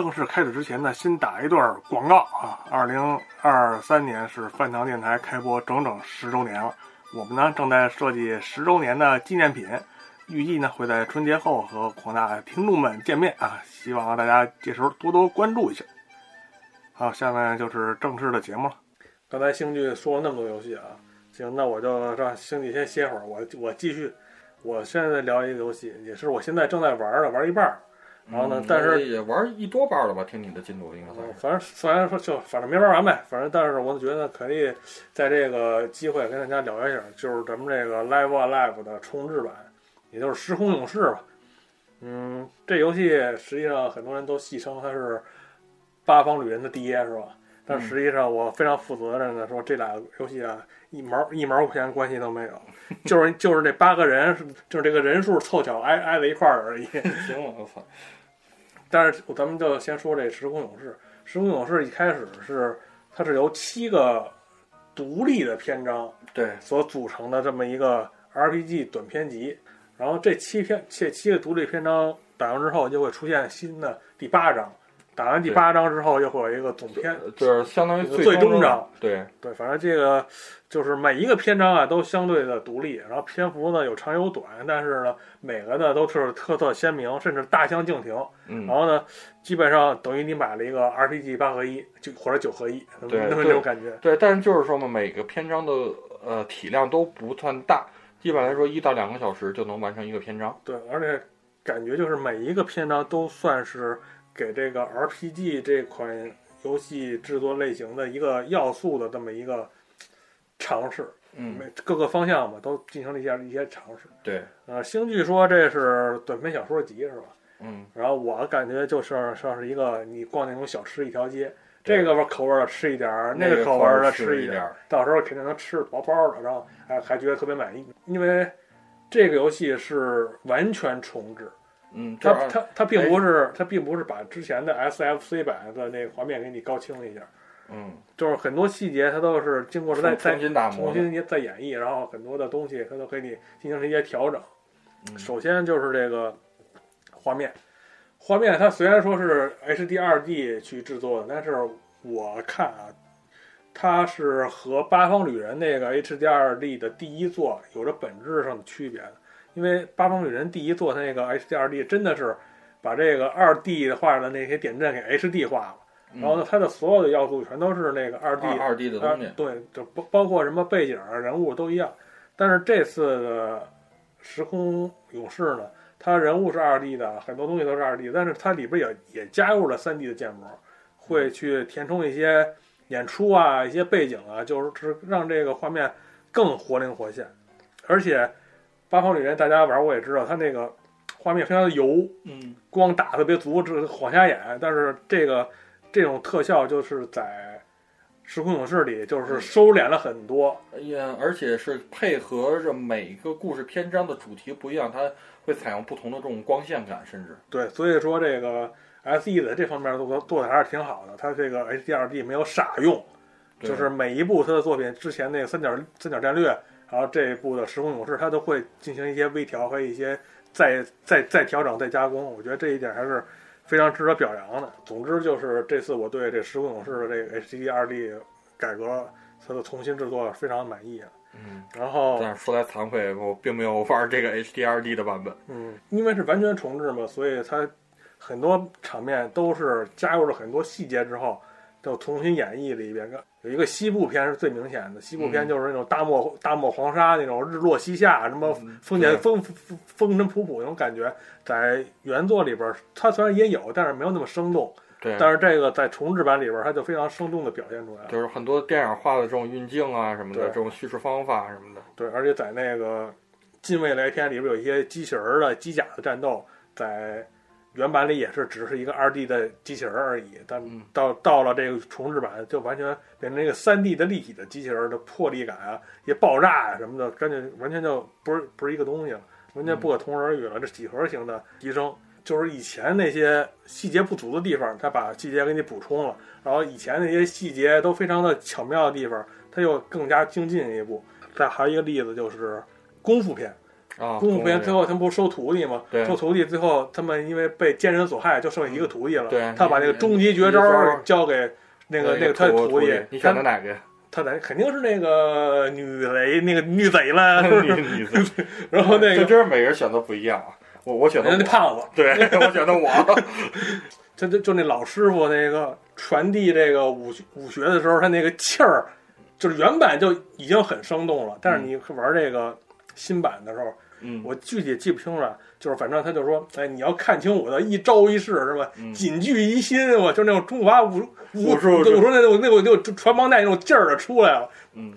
[0.00, 2.64] 正式开始之前呢，先打一段广告啊！
[2.70, 6.74] 二零二三年是饭堂电台开播整整十周年了，
[7.14, 9.68] 我们呢正在设计十周年的纪念品，
[10.28, 13.60] 预计呢会在春节后和广大听众们见面啊！
[13.66, 15.84] 希望大家这时候多多关注一下。
[16.94, 18.74] 好，下面就是正式的节目了。
[19.28, 20.96] 刚才星剧说了那么多游戏啊，
[21.30, 24.10] 行，那我就让星剧先歇会儿，我我继续。
[24.62, 27.82] 我现在聊一个游戏，也是我现在正在玩的，玩一半儿。
[28.28, 30.24] 然后呢，但是也玩一多半了吧？
[30.24, 31.32] 听你的进度应该算是。
[31.34, 34.72] 反正虽然说就反正没玩完呗，反正但是我觉得可以
[35.12, 39.52] 在这个机会跟大家聊一下，就是咱们这个 Live Alive 的重置版，
[40.10, 41.22] 也就是时空勇士吧。
[42.02, 45.20] 嗯，这游戏实际上很多人都戏称它是
[46.04, 47.36] 八方旅人的爹，是吧？
[47.70, 50.58] 但实际上我非常负责任的说，这俩游戏啊，
[50.90, 52.62] 一毛一毛钱关系都没有，
[53.06, 54.36] 就是就是这八个人，
[54.68, 56.84] 就是这个人数凑巧挨挨在一块儿而已。
[56.84, 57.80] 行了，我操！
[58.90, 60.88] 但是咱们就先说这《时空勇士》。
[61.24, 62.76] 《时空勇士》一开始是
[63.14, 64.28] 它是由七个
[64.92, 69.56] 独立的篇章对所组成的这么一个 RPG 短篇集，
[69.96, 74.68] 然后这七篇这七个独立篇章打完之后，就会出现新的第八章。
[75.20, 78.88] 打完第八章之后，又会有一个总篇，就是相当于最终章。
[78.98, 80.24] 对对，反正这个
[80.66, 88.16] 就是每一个篇章啊都相对的独立，然后篇幅呢有长有短，但是呢每个呢都是特色鲜明，甚至大相径庭。
[88.46, 89.04] 嗯，然后呢，
[89.42, 93.90] 基本上等于你买了一个 RPG 八合一，就或者九合一，对，那么这种感觉。
[94.00, 95.72] 对，但是就是说嘛，每个篇章的
[96.24, 97.84] 呃体量都不算大，
[98.22, 100.58] 基本来说一到两个小时就能完成一个篇章。
[100.64, 101.22] 对，而且
[101.62, 104.00] 感觉就是每一个篇章都算是。
[104.34, 106.30] 给这个 RPG 这款
[106.62, 109.68] 游戏制作类型的一个要素的这么一个
[110.58, 114.08] 尝试，嗯，各个方向吧都进行了一下一些尝试。
[114.22, 117.24] 对，呃，星剧说这是短篇小说集是吧？
[117.60, 121.52] 嗯，然后我感觉就是像是一个你逛那种小吃一条街，
[121.84, 128.50] 这个口味的吃一点儿，那个口味的吃一点儿，到时候肯定能吃饱饱的，然后还还觉得特别满意，因为
[129.10, 131.50] 这个游戏是完全重置。
[131.92, 137.20] 嗯，它它它并不是它并不是把之前的 SFC 版的那个画面给你高清了一下，
[137.68, 143.30] 嗯，就是很多细节它都是经过再再重新打磨、重新再演绎，然后很多的东西它都给你
[143.60, 144.40] 进行了一些调整。
[145.10, 146.32] 嗯，首先就是这个
[147.12, 147.52] 画面，
[148.18, 151.56] 画面它虽然说是 HD2D 去制作的，但是
[152.02, 152.86] 我看啊，
[153.74, 159.14] 它是和八方旅人那个 HD2D 的第一作有着本质上的区别的。
[159.54, 162.36] 因为八方旅人第一座它那个 HD 二 D 真的是
[162.80, 165.76] 把这个二 D 画的那些点阵给 HD 化了，
[166.14, 171.92] 然后呢，它的所有的要素全都是那个二 D 二 D 的东西，对，就包包括什么背景啊、人物都一样。
[172.36, 173.68] 但是这次的
[174.20, 175.68] 时空勇士呢，
[175.98, 180.46] 它人物是二 D 的，很多东西都是二 D，但是它里边也也加入了三 D 的建模，
[180.96, 182.48] 会去填充一些
[182.88, 185.90] 演出啊、一些背景啊，就是让这个画面
[186.30, 187.26] 更活灵活现，
[187.86, 188.30] 而且。
[188.90, 190.70] 八方旅人，大家玩我也知道，它那个
[191.16, 194.58] 画面非常的油，嗯，光打特别足，这晃瞎眼。
[194.60, 195.48] 但是这个
[195.92, 197.62] 这种特效就是在
[198.24, 205.10] 时空勇士里就是收敛了很多，哎呀，而且是配合着每个故事篇章的主题不一样，它
[205.44, 208.72] 会采用不同的这种光线感，甚至对，所以说这个
[209.02, 211.14] S E 在这方面做做的还是挺好的。
[211.16, 213.04] 它这个 H D R D 没有傻用，
[213.60, 216.56] 就是每一部它的作品之前那个三角三角战略。
[216.90, 220.18] 然后这一部的时空勇士，它都会进行一些微调和一些
[220.52, 222.24] 再再再调整、再加工。
[222.34, 223.24] 我觉得这一点还是
[223.64, 224.70] 非常值得表扬的。
[224.84, 228.12] 总之就是这次我对这时空勇士的这个 HD 二 D
[228.56, 229.08] 改革，
[229.46, 231.02] 它的重新制作非常满意。
[231.32, 235.32] 嗯，然后但是说来惭愧，我并没有玩这个 HD 二 D 的版本。
[235.46, 237.68] 嗯，因为是完全重置嘛，所以它
[238.18, 241.40] 很多场面都是加入了很多细节之后，
[241.84, 243.10] 又重新演绎了一遍。
[243.42, 251.10] 有一个西部片是最明显的，西部片就是那种大漠大漠黄沙那种日落西下，什么风景风风风尘仆仆那种感觉，
[251.42, 254.70] 在原作里边它虽然也有，但是没有那么生动。
[255.00, 255.16] 对。
[255.18, 258.10] 但是这个在重制版里边，它就非常生动的表现出来了。
[258.10, 261.80] 就是很多电影化的这种运镜啊什么的，这种叙事方法什么的。
[261.96, 263.10] 对，而且在那个
[263.62, 266.44] 近未来片里边有一些机器人的机甲的战斗，
[266.74, 267.26] 在。
[267.74, 270.62] 原版里也是只是一个二 D 的机器人而已，但
[270.92, 279.20] 到到了这个重置版，就完全变成一个三 D 的立体的机器人的魄力感啊，一爆炸啊什么的，感觉完全就不是不是一个东西了，
[279.54, 280.58] 完全不可同日而语了。
[280.58, 281.94] 这几何型的提升，
[282.24, 291.04] 就是以前那些细节不足的地方，他把细节给你补充了；然后以前那些细节都非常的巧妙的地方，他又更加精进一步。
[291.36, 292.60] 再还有一个例子就是
[293.00, 293.54] 功夫片。
[293.98, 295.82] 啊，功夫片片最后他们不是收徒弟吗？
[295.90, 299.28] 对收徒弟最后他们因为被奸人所害，就剩下一个徒弟了。
[299.28, 300.62] 对他把那个终极绝招
[301.04, 301.50] 交给
[301.88, 303.76] 那个那个他的徒弟，你选他的哪个呀？
[304.12, 307.42] 他得肯定是那个女贼那个女贼了。
[307.62, 310.48] 女贼 然后那个这真是每个人选择不一样啊。
[310.82, 312.10] 我我选的我那胖子，对
[312.40, 312.88] 我选择我。
[314.16, 318.84] 他就就那老师傅那个传递这个武武学的时候，他那个气儿，
[319.38, 322.56] 就是原版就已经很生动了，但是你玩这个
[323.00, 328.70] 新版的时候，嗯，我具体记不清了，就是反正他就说，哎，你要看清我的一招一式是吧？
[328.76, 330.98] 嗯谨记于心，我就那种中华武
[331.32, 334.48] 武武术我说那种那种那种传帮带那种劲儿的出来了。
[334.74, 334.92] 嗯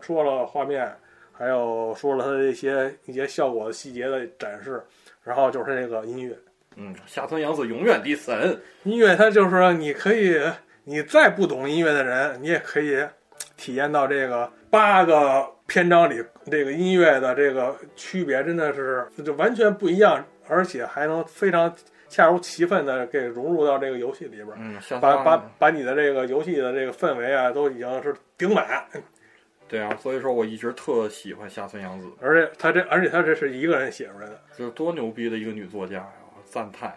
[0.00, 0.92] 说了画面，
[1.32, 4.82] 还有说了他的一些一些效果的细节的展示，
[5.22, 6.36] 然后就是这个音乐。
[6.76, 8.60] 嗯，下村洋子永远的神。
[8.82, 10.38] 音乐它就是说，你可以，
[10.82, 12.98] 你再不懂音乐的人，你也可以
[13.56, 21.74] 体验到这个八个篇章里这个音乐的这个区别，真的是就完全不一样，而且还能非常
[22.08, 28.84] 恰如其分的给融入到这个游戏里边儿，嗯，下把把把你的这个游戏的这个氛围啊，都已经是顶满。
[29.66, 34.38] 对啊，所以说我一直特喜欢下村洋子，而且他这，而且他这是一个人写出来的。
[34.56, 36.12] 这是多牛逼的一个女作家呀！
[36.44, 36.94] 赞叹。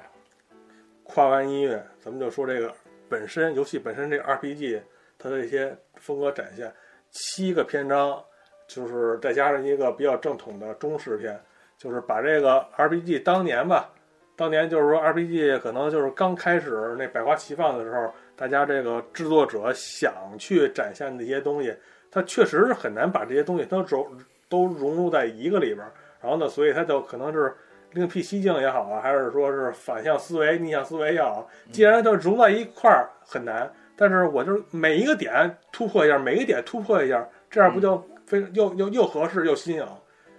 [1.03, 2.71] 跨完音乐，咱们就说这个
[3.07, 4.81] 本身游戏本身这个 RPG
[5.17, 6.71] 它的一些风格展现，
[7.09, 8.21] 七个篇章，
[8.67, 11.39] 就是再加上一个比较正统的中式片，
[11.77, 13.89] 就是把这个 RPG 当年吧，
[14.35, 21.75] 当年就是说 RPG 可能就是刚开始那百花齐放的时候，大家这个制作者想去展现的一些东西，
[22.11, 24.07] 他确实是很难把这些东西都融
[24.47, 25.91] 都融入在一个里边儿，
[26.21, 27.55] 然后呢，所以他就可能是。
[27.93, 37.95] 另辟蹊径也好啊，还是说是反向思维、逆向思维也好，既然都融在一块儿很难，但是我就是每一个点突破一下，每一个点突破一下，这样不就
[38.27, 39.87] 非又又又合适又新颖？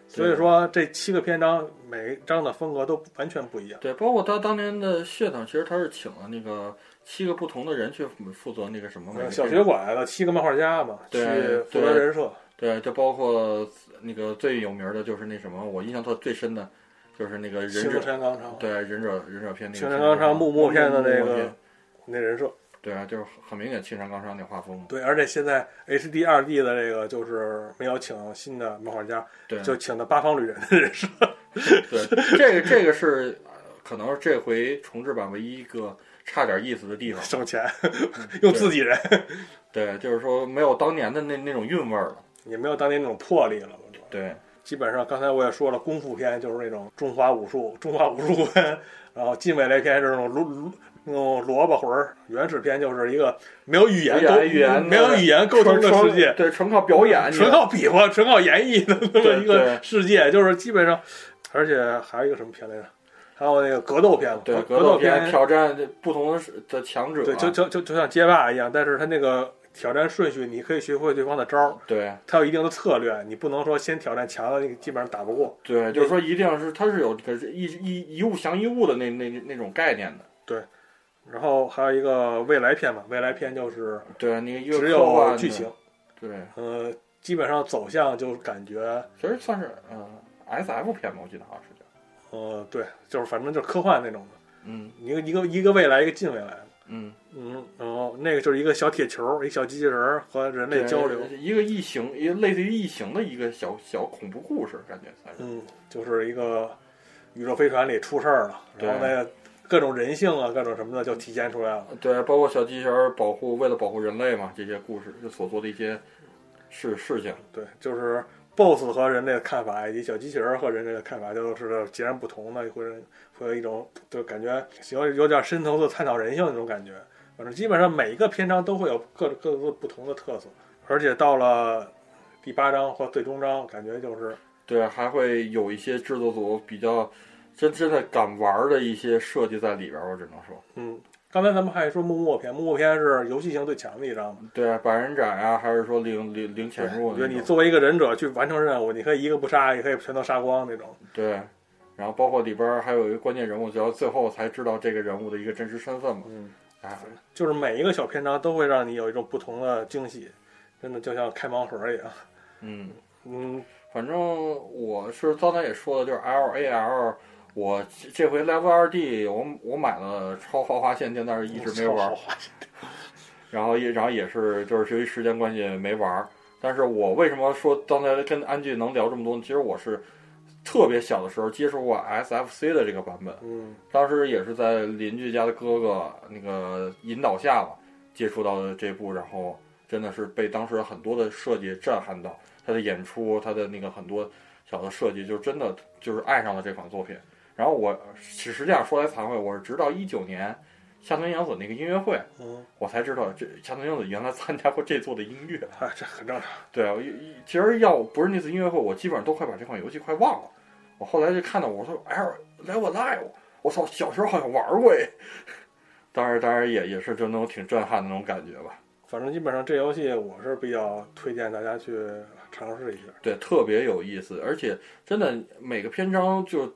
[0.07, 3.81] 所以说这七个篇章每一章的风格都完全不一样。
[3.81, 11.19] 对，包括他当年的血统，其实他是请了那个七个不同的人去负责那个什么小学馆的七个漫画家嘛，去
[11.71, 12.31] 负责人设。
[12.57, 13.69] 对，就包括
[14.03, 16.69] 那个最有名的就是那什么，我印象特最深的。
[17.19, 21.53] 就是那个忍者青山刚昌，对忍者忍者篇那个青山刚昌木木片的那个
[22.05, 22.49] 那人设，
[22.89, 24.83] 对啊，就是很明显青山刚昌那画风。
[24.89, 31.07] 对，而且现在 HD 二 D 的这个就是没有请新的漫画家，对，就请的八方旅人的人设。
[31.53, 33.39] 对，这个这个是
[33.85, 35.95] 可能是这回重制版唯一一个
[36.25, 37.63] 差点意思的地方，省钱，
[38.41, 38.99] 用自己人。
[39.71, 43.79] 对，就是说没有当年的那那种韵味了，也没有当年那种魄力了。
[44.09, 44.35] 对。
[44.65, 48.79] 基本上，刚才我也说了，功夫片就是那种中华武术，中华武术片，
[49.15, 50.45] 然后近未来片是那种萝
[51.09, 61.01] 那种萝卜魂儿，原始片就是一个没有语言沟语言没有语言沟通的世界，对，纯靠表演，纯靠比划，纯靠演绎的那么一个世界，就是基本上，
[61.53, 62.85] 而且还有一个什么片来着？
[63.35, 66.39] 还有那个格斗片，对，格斗片挑战不同
[66.69, 69.53] 的强者，对，就就就就像街霸一样，但是他那个。
[69.75, 75.57] 挑战顺序，你可以学会对方的招儿，对，他有一定的策略，你不能说先挑战强的，那个基本上打不过。
[75.63, 80.25] 对，就是说一定是他是有这个一一一物降一物的那那那种概念的。
[80.45, 80.61] 对，
[81.33, 85.71] 然后还有一个未来篇嘛，未来篇就是对那个只有剧情，
[86.21, 90.07] 对，呃，基本上走向就感觉其实算是嗯
[90.47, 94.29] S F 片吧，我记得好像是叫，呃，对，就是反正就是科幻那种的，
[94.65, 96.57] 嗯，一个一个一个未来，一个近未来。
[96.87, 97.13] 嗯。
[97.37, 105.43] 嗯，然后那个就是一个小铁球，一小机器人和人类交流，一个异形，一个类似于异形的一个小小恐怖故事，感觉算是。
[105.45, 106.71] 嗯，就是一个
[107.35, 109.27] 宇宙飞船里出事儿了，然后呢，
[109.69, 111.87] 各种人性啊，各种什么的就体现出来了。
[112.01, 116.01] 对，包括小机器人保护，为了保护人类嘛，这些故事就所做的一些
[116.71, 117.35] 事事情。
[117.53, 118.25] 对，就是
[118.57, 122.85] BOSS 和人类的看法，以及小机器人和人类的看法，就是截然不同的，会
[123.39, 126.93] 会有一种就感觉有有点深层次探讨人性那种感觉。
[127.37, 130.49] 反正基本上每一个篇章都会有各各自不同的特色，
[130.89, 131.89] 而且到了
[132.43, 137.09] 第八章或最终章，感觉就是对，还会有一些制作组比较
[137.59, 140.01] 真真的敢玩的一些设计在里边。
[140.01, 140.97] 我只能说，嗯，
[141.29, 144.39] 刚才咱们还说木木篇，木木篇是游戏性最强的一章。
[144.55, 147.09] 对，百人斩啊，还是说零零零潜入？
[147.09, 150.87] 我觉得你作为一个忍者去完成任务，你可以一个不杀，也可以全都杀光那种。
[151.13, 151.41] 对。
[151.97, 156.23] 然后包括里边还有一个关键人物，只要最后才知道这个人物的一个真实身份嘛。
[156.29, 156.49] 嗯，
[156.83, 156.97] 哎，
[157.35, 160.31] 就是每一个小篇章都会让你有一种不同的惊喜，
[160.81, 162.07] 真的就像开盲盒一样。
[162.61, 162.91] 嗯
[163.25, 167.17] 嗯，反正我是刚才也说了，就是 L A L，
[167.59, 167.85] 我
[168.15, 172.15] 这回 Level 二 D，我我买了超豪华限定，但是一直没玩。
[173.51, 176.29] 然后也然后也是就是由于时间关系没玩。
[176.61, 179.41] 但是我为什么说刚才跟安俊能聊这么多？
[179.41, 180.01] 其实我是。
[180.65, 187.71] 特别小的时候接触过 SFC 的这个版本，嗯，当时也是在邻居家的哥哥那个引导下吧，
[188.13, 194.31] 接触到的这部，然后真的是被当时很多的设计震撼到，他的演出，他的那个很多
[194.69, 197.17] 小的设计，就真的就是爱上了这款作品。
[197.59, 200.55] 然后我实实际上说来惭愧，我是直到一九年
[201.01, 205.59] 夏村洋子那个音乐会，嗯，我才知道这夏村洋子原来参加过这座的音乐。
[205.81, 206.49] 啊，这很正常。
[206.71, 206.95] 对啊，
[207.45, 210.49] 其实要不是那次音乐会，我基本上都快把这款游戏快忘了。
[210.99, 213.27] 我后来就看到，我说 L Level Live，
[213.63, 215.09] 我操，小时候好像玩过哎。
[216.15, 218.81] 当然，当然也也是就那种挺震撼的那种感觉吧。
[219.09, 221.93] 反正基本上这游戏我是比较推荐大家去
[222.53, 223.03] 尝试一下。
[223.21, 226.73] 对，特别有意思，而且真的每个篇章就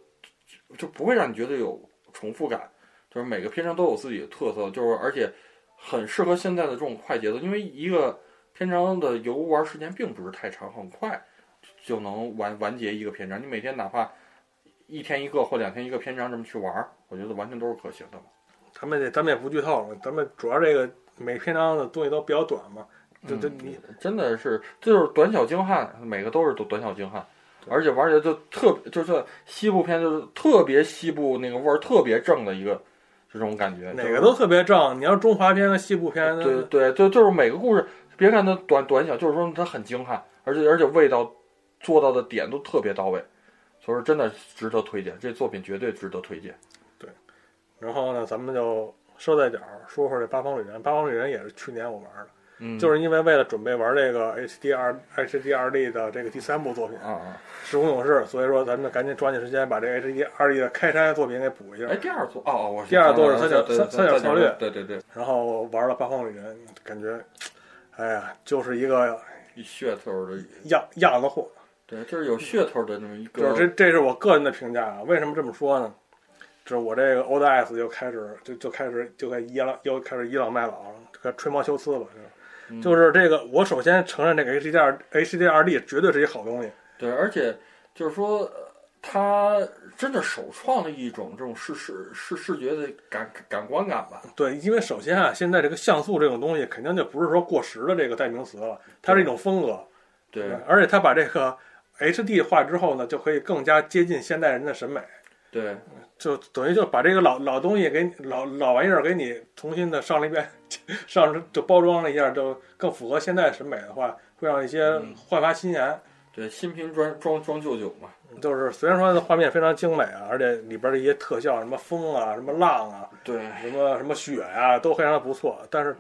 [0.77, 1.81] 就不会让你觉得有
[2.13, 2.71] 重复感，
[3.11, 5.31] 就是每个篇章都有自己的特色，就是而且
[5.77, 8.19] 很适合现在的这种快节奏，因为一个
[8.55, 11.23] 篇章的游玩时间并不是太长，很快
[11.83, 13.41] 就能完完结一个篇章。
[13.41, 14.11] 你每天哪怕
[14.87, 18.25] 一天一个或两天一个篇章这么去玩，我觉得完全都是可行的嘛。
[18.73, 22.87] 咱们这咱们也不剧透了，咱们主要这个每篇章的东西都比较短嘛，
[23.29, 27.25] 就就嗯你真的是就是短小精悍，每个都是短短小精悍，
[27.69, 32.81] 而且玩起来就特别就是西部片就是特别西部那个味儿特别正的一个
[33.33, 34.99] 这种感觉，哪个都特别正。
[35.01, 41.33] 你要中华片和西部片，对对就就是每个故事，别看它短短小，就是说它很精悍，而且而且味道
[41.81, 43.19] 做到的点都特别到位，
[43.81, 46.55] 所以说真的值得推荐，这作品绝对值得推荐。
[46.99, 47.09] 对
[47.79, 50.83] 然后呢，咱们就捎带脚说说这八方旅人。
[50.83, 52.29] 八方旅人也是去年我玩的，
[52.65, 57.37] 嗯，就是因为为了准备玩这个 H D R H D R D 的这个第三部作品啊啊，
[57.69, 61.97] 《时空勇士》，所以说咱们赶紧抓紧时间把这 H D R D 的开山作品给补一下哎，。
[61.97, 67.19] 第二座哦哦，我第二作是三角三三角策略对对对，然后玩了八方旅人，感觉，
[67.97, 69.19] 哎呀，就是一个
[69.57, 71.49] 噱头的，样样子货。
[71.85, 75.03] 对，就是有噱头的那么一个，就是这这是我个人的评价啊。
[75.05, 75.93] 为什么这么说呢？
[76.65, 82.07] 就是我这个 Old S 就开始就就开始就该倚老又开始倚老卖老了，就该吹毛求疵了。
[82.15, 82.23] 嗯
[82.81, 86.71] 就是这个，我首先承认这个 HDR HDR-D 绝对是一好东西。
[86.97, 87.57] 对，而且
[87.95, 88.73] 就是说，呃
[89.05, 89.59] 他
[89.97, 94.23] 真的首创了一种这种视视视视觉的感感官感吧。
[94.37, 99.85] 对，因为首先啊，现在这个像素这种东西肯定就不是说过时的这个代名词了，它是一种风格。
[100.31, 101.59] 对，而且它把这个
[101.99, 105.01] HD 化之后呢，就可以更加接近现代人的审美。
[105.53, 105.77] 对，
[106.19, 110.49] 就等于就把这个老老东西给你老老玩意儿给你重新的上了一遍，
[111.07, 116.01] 上就包装了一下，就更符合现在审美的话，会让一些嗯焕发新颜。
[116.35, 118.09] 对，新瓶装装装旧酒嘛。
[118.41, 125.59] 就是虽然说画面非常精美啊，而且里边的一些特效，什么风啊、什么浪啊、对，什么什么雪啊、都非常的不错。
[125.69, 125.95] 但是，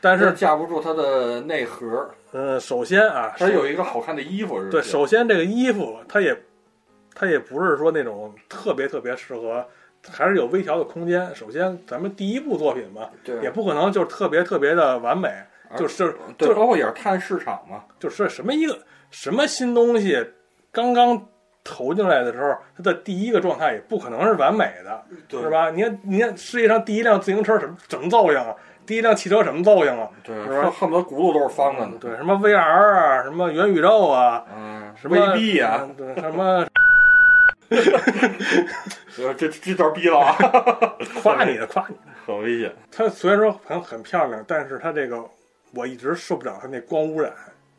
[0.00, 6.36] 但是，架不住它的内核，呃，首先啊，它有一个好看的衣服，是不对，首先这个衣服它也
[7.14, 9.64] 它也不是说那种特别特别适合，
[10.10, 11.34] 还是有微调的空间。
[11.34, 13.08] 首先，咱们第一部作品嘛，
[13.42, 15.30] 也，不可能就是特别特别的完美，
[15.76, 17.84] 就是对，就包括也是看市场嘛。
[17.98, 18.78] 就是什么一个
[19.10, 20.26] 什么新东西
[20.70, 21.28] 刚刚
[21.62, 25.48] 投进来的时候，它的第一个状态也不可能是完美的，是？
[25.48, 25.70] 吧？
[25.70, 28.54] 你看，你看世界上第一辆自行车什么什么造型啊？
[28.84, 30.08] 第一辆汽车什么造型啊？
[30.24, 31.92] 对，是吧恨恨不得轱辘都是方的呢。
[32.00, 36.66] 对，什么 VR 啊，什么元宇宙啊，嗯，什么未必呀，嗯对，什么呃，
[39.36, 40.36] 这这段逼了啊，
[41.22, 42.00] 夸你的夸你的。
[42.26, 42.72] 很危险。
[42.90, 45.22] 它虽然说很很漂亮，但是它这个
[45.74, 47.32] 我一直受不了它那光污染，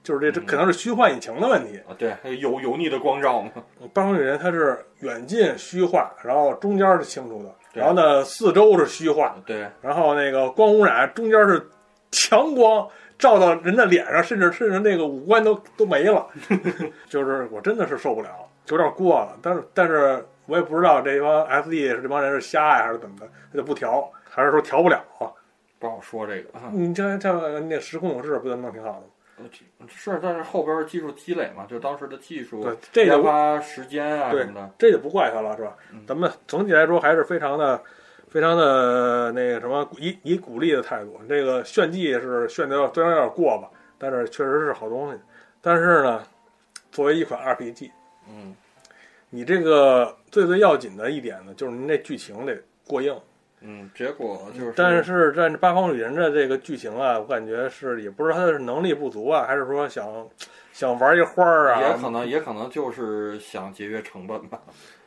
[0.04, 1.80] 就是这这嗯可能是虚幻引擎的问题。
[1.88, 3.52] 啊，对，那个油油腻的光照嘛。
[3.94, 11.70] 八方旅人它是远近虚化，然后中间是清楚的，然后呢四周是虚化，对，然后那个光污染中间是
[12.12, 16.28] 强光照到人的脸上，甚至甚至那个五官都都没了，
[17.08, 18.30] 就是我真的是受不了，
[18.70, 19.38] 有点过了。
[19.42, 25.32] 但是但是我也不知道这帮 SD 是这帮人是瞎呀还是怎么的，他就不调，还是说调不了啊？
[25.80, 26.58] 不好说这个。
[26.58, 29.04] 啊你这这那时空勇士不就弄挺好的吗？
[29.40, 29.46] 呃
[29.88, 34.70] 是，但是后边技术积累嘛，就当时的技术对，研发时间啊对什么的。
[34.78, 36.06] 这就不怪他了，是吧嗯？
[36.08, 37.82] 咱们总体来说还是非常的、
[38.30, 41.20] 非常的那个什么，以以鼓励的态度。
[41.28, 45.20] 这个炫技是炫的虽然有点过吧，但是确实是好东西。
[45.62, 46.24] 但是呢，
[46.92, 47.90] 作为一款 RPG，
[48.30, 48.56] 嗯，
[49.30, 53.16] 你这个最最要紧的一点呢，就是您这剧情得过硬。
[53.66, 60.06] 嗯，结果就是，但是在这八方旅人的这个剧情啊，我感觉是也不知道他是能力不足啊，还是说想
[60.74, 64.60] 想玩一花儿啊，也可能也可能就是想节约成本吧。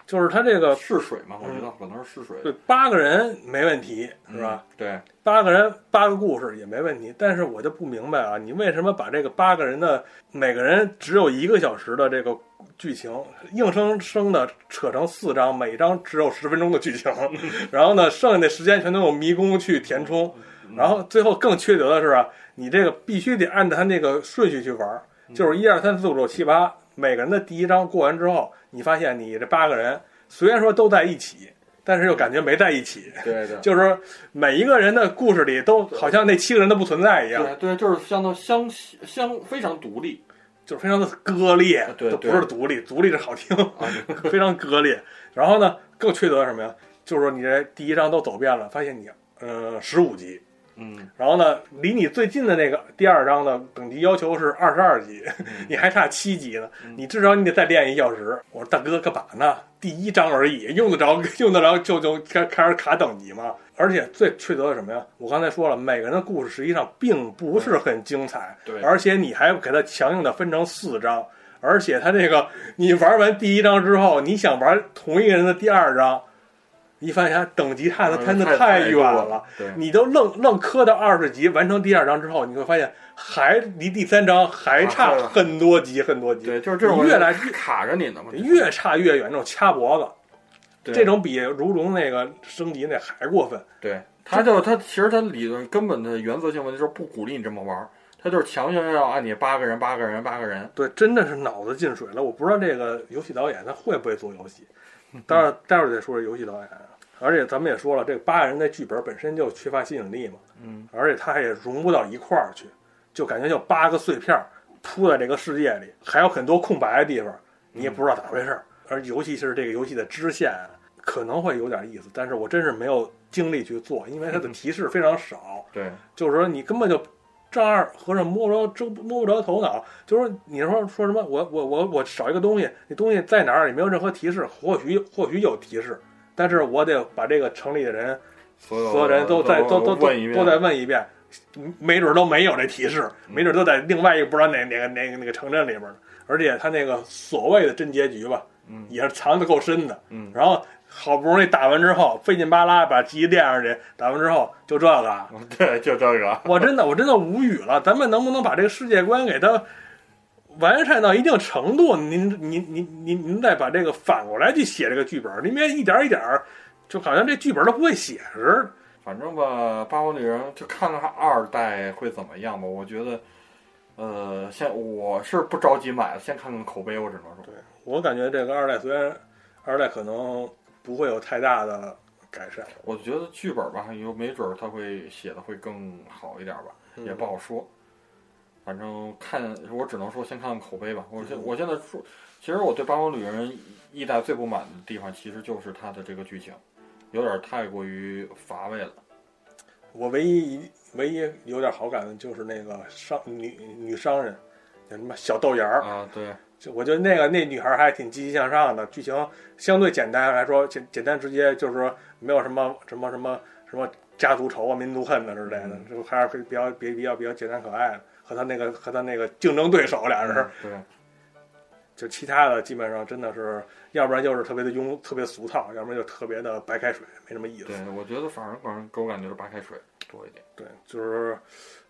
[0.06, 2.36] 就是他这个试水嘛，我觉得可能是试水。
[2.42, 4.64] 对八个人没问题，是吧？
[4.76, 12.38] 对，八个人八个故事也没问题，但是我就不明白啊，你为什么把这个八个人的每个人只有一个小时的这个
[12.78, 13.12] 剧情，
[13.52, 17.12] 硬生生的扯成四章，每章只有十分钟的剧情，
[17.72, 20.32] 然后呢，剩下的时间全都用迷宫去填充，
[20.76, 25.02] 然后最后更缺德的是啊，你这个必须得按照他那个顺序去玩，
[25.34, 31.48] 就是一二三四五六七八，每个人的第一章过完之后，你发现你这八个人虽然说都在一起，
[31.84, 33.12] 但是又感觉没在一起。
[33.22, 33.56] 对对。
[33.60, 33.98] 就是说，
[34.32, 38.68] 每一个人的故事里都好像那七个人都不存在一样，对对，就是相当相
[39.04, 40.24] 相非常独立，
[40.64, 43.86] 就是非常的割裂，对都不是独立，独立是好听，啊，
[44.30, 45.00] 非常割裂。
[45.34, 46.74] 然后呢，更缺德什么呀？
[47.04, 50.42] 就是说你这第一章都走遍了，发现你呃十五级，
[50.76, 55.24] 嗯，然后呢，离你最近的那个第二章的等级要求是二十二级，
[55.68, 58.38] 你还差七级呢，你至少你得再练一小时。
[58.52, 59.56] 我说大哥干嘛呢？
[59.80, 63.54] 第一章而已，用得着 用得着就就开开始卡等级吗？
[63.78, 65.02] 而且最缺德的什么呀？
[65.18, 71.24] 我刚才说了，每个人的故事实际上并不是很精彩，对而且你还给它强硬的分成四章，
[71.60, 76.22] 而且它这个你玩完第一章之后，你想玩同一个人的第二章，
[76.98, 79.44] 你发现等级差的真的嗯太太远多了。
[79.76, 93.60] 你都愣愣磕到二十级，完成第二章之后，你会发现还离第三章还差啊很多级，很多级，对，就是这种越来越卡着你呢嘛，越差越远，那种掐脖子，这种比如龙那个升级那还过分。
[93.80, 97.88] 对，他就他其实他理论根本的原则性问题就是不鼓励你这么玩儿，
[98.22, 102.22] 他就是强行要按你八个人八个人八个人，对，真的是脑子进水了。
[102.22, 104.66] 我不知道这个游戏导演他会不会做游戏，
[105.26, 106.68] 待会儿待会儿再说这游戏导演。
[107.18, 112.66] 而且咱们也说了，这个八个人的剧本本身就缺乏吸引力嘛，嗯，而且他也融不到一块儿去，
[113.14, 114.46] 就感觉就八个碎片儿
[114.82, 117.34] 铺在这个世界里，还有很多空白的地方，
[117.72, 118.64] 你也不知道咋回事儿。
[118.88, 120.70] 而尤其是这个游戏的支线啊
[121.02, 125.66] 可能会有点意思，但是我真是没有精力去做，因为它的 提示非常少。
[125.72, 127.02] 对，就是说你根本就
[127.50, 136.00] 丈二和尚摸不着周摸不着头脑，就是说你说说什么我我我我少一个东西，那东西在哪儿也没有任何提示，或许或许有提示，
[136.36, 138.16] 但是我得把这个城里的人
[138.56, 141.04] 所有人都再都都都问一遍，都再问一遍，
[141.80, 145.94] 没准都没有这提示，没准都在另外一个不知道哪哪个哪个那个城镇里边呢，
[146.28, 148.86] 而且他那个所谓的真结局吧，嗯。
[148.88, 155.26] 也是藏的够深的，嗯，然后好不容易打完之后，费劲巴拉把机垫上去，打完之后就这个。
[155.58, 159.62] 对，就这个，我真的我真的无语了，咱们能不能把这个世界观给它
[160.58, 161.96] 完善到一定程度？
[161.96, 166.44] 您您您您您再把这个反过来去写这个剧本，您别一点一点儿，
[166.88, 168.70] 就好像这剧本都不会写似的。
[169.02, 172.66] 反正吧，八国女人就看看二代会怎么样吧。
[172.66, 173.20] 我觉得，
[173.96, 176.98] 呃，先我是不着急买，先看看口碑。
[176.98, 179.14] 我只能说，对我感觉这个二代虽然
[179.64, 180.48] 二代可能
[180.82, 181.96] 不会有太大的
[182.30, 186.72] 改善，我觉得剧本吧，有没准儿他会写的会更好一点吧，
[187.04, 187.64] 也不好说。
[188.66, 191.06] 反正看，我只能说先看看口碑吧。
[191.08, 192.02] 我现我现在说，
[192.40, 193.56] 其实我对八方旅人
[193.92, 196.52] 一代最不满的地方，其实就是它的这个剧情，
[197.12, 198.90] 有点太过于乏味了。
[199.92, 204.36] 我唯一一唯一有点好感的就是那个商女女商人，
[204.90, 205.80] 叫什么小豆芽儿。
[205.82, 209.14] 啊，对，就我觉得那个那女孩还挺积极向上的，剧情
[209.56, 218.00] 相对简单来说，简简单直接，就是说没有什么什么什么什么家族仇啊、民族恨的之类的，嗯就还是比较比比较比较简单可爱的。
[218.26, 220.72] 和他那个和他那个竞争对手俩人，对，
[221.94, 223.62] 就其他的基本上真的是，
[223.92, 227.66] 要不然就是特别的庸特别俗套，要不然就特别的白开水，没什么意思。
[227.66, 229.78] 对，我觉得反而反正给我感觉是白开水
[230.10, 230.44] 多一点。
[230.56, 231.38] 对，就是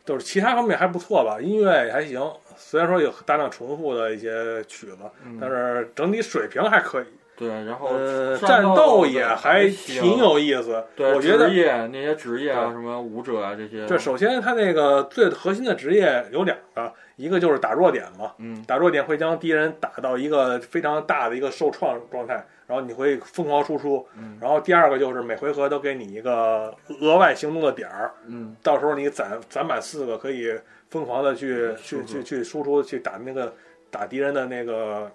[0.04, 2.20] 就是其他方面还不错吧，音乐也还行，
[2.56, 7.06] 虽然说有大量重复的一些曲子，嗯但是整体水平还可以。
[7.36, 10.82] 对，然后呃，战战斗也还挺有意思。
[10.96, 22.34] 对，我觉得职业那些职业啊，对什么舞者啊这些，这首先它那个最核心的职业有两个，一个就是打弱点嘛，嗯打弱点会将敌人打到一个非常大的一个受创状态，
[22.66, 24.06] 然后你会疯狂输出。
[24.16, 33.52] 嗯然后第二个就是每回合都给你一个额外行动的点儿，嗯到时候你攒攒满四个，可以疯狂的去去去去输出，去打那个
[33.96, 35.10] 打敌人的那个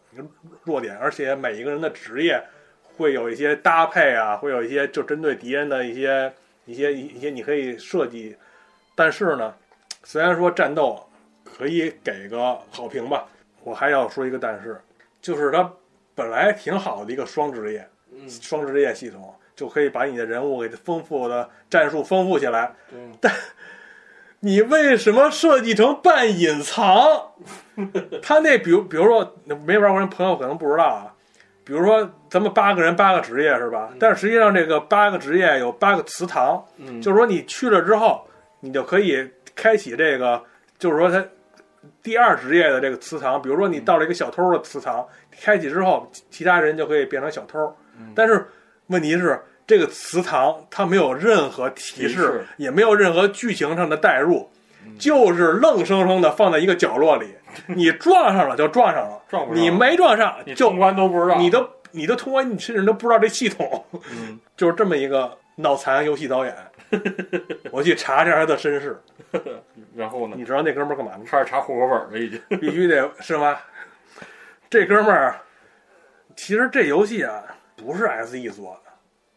[0.63, 2.41] 弱点，而且每一个人的职业
[2.98, 6.34] 会有一些搭配啊，会有一些就针对敌人的一些
[6.65, 8.36] 一些一些你可以设计。
[8.96, 9.54] 但是呢，
[10.04, 11.00] 虽然说战斗
[11.44, 13.28] 可以给个好评吧，
[13.63, 14.82] 我还要说一个但是，
[15.22, 15.72] 就是它
[16.15, 22.74] 本来挺好的一个双职业，嗯，双职业系统就可以把你的人物给丰富的战术丰富起来。
[23.22, 23.30] 对，
[24.41, 27.32] 你为什么设计成半隐藏？
[28.21, 31.13] 他那比如比如说没玩过人朋友可能不知道啊，
[31.63, 33.88] 比比如说咱们八个人八个职业是吧？
[33.93, 38.27] 嗯但是实际上这个八个职业有八个祠堂，嗯，就是说你去了之后，
[38.60, 39.25] 你就可以
[39.56, 40.43] 开启这个，
[40.77, 41.25] 就是说他
[42.04, 43.41] 第二职业的这个祠堂。
[43.41, 45.08] 比如说你到了一个小偷的祠堂，
[45.41, 47.58] 开启之后，其其他人就可以变成小偷。
[47.97, 48.45] 嗯但是
[48.88, 49.39] 问题是，
[49.71, 54.51] 这个祠堂它没有任何提提示也没有任何剧情上的代入，
[54.86, 57.34] 嗯就是愣生生的放在一个角落里。
[57.67, 63.86] 你撞上了就撞上了，撞不上你没撞上就你通关都不知道，你都你都通关，你甚至都不知道这系统。
[63.93, 66.53] 嗯，就是这么一个脑残游戏导演。
[67.71, 69.01] 我去查查他的身世，
[69.95, 71.23] 然后呢，你知道那哥们儿干嘛吗？
[71.25, 72.60] 开始查户口本了已经。
[72.60, 73.57] 必须得是吗？
[74.69, 75.39] 这哥们儿，
[76.36, 77.41] 其实这游戏啊
[77.77, 78.90] 不是 SE 做的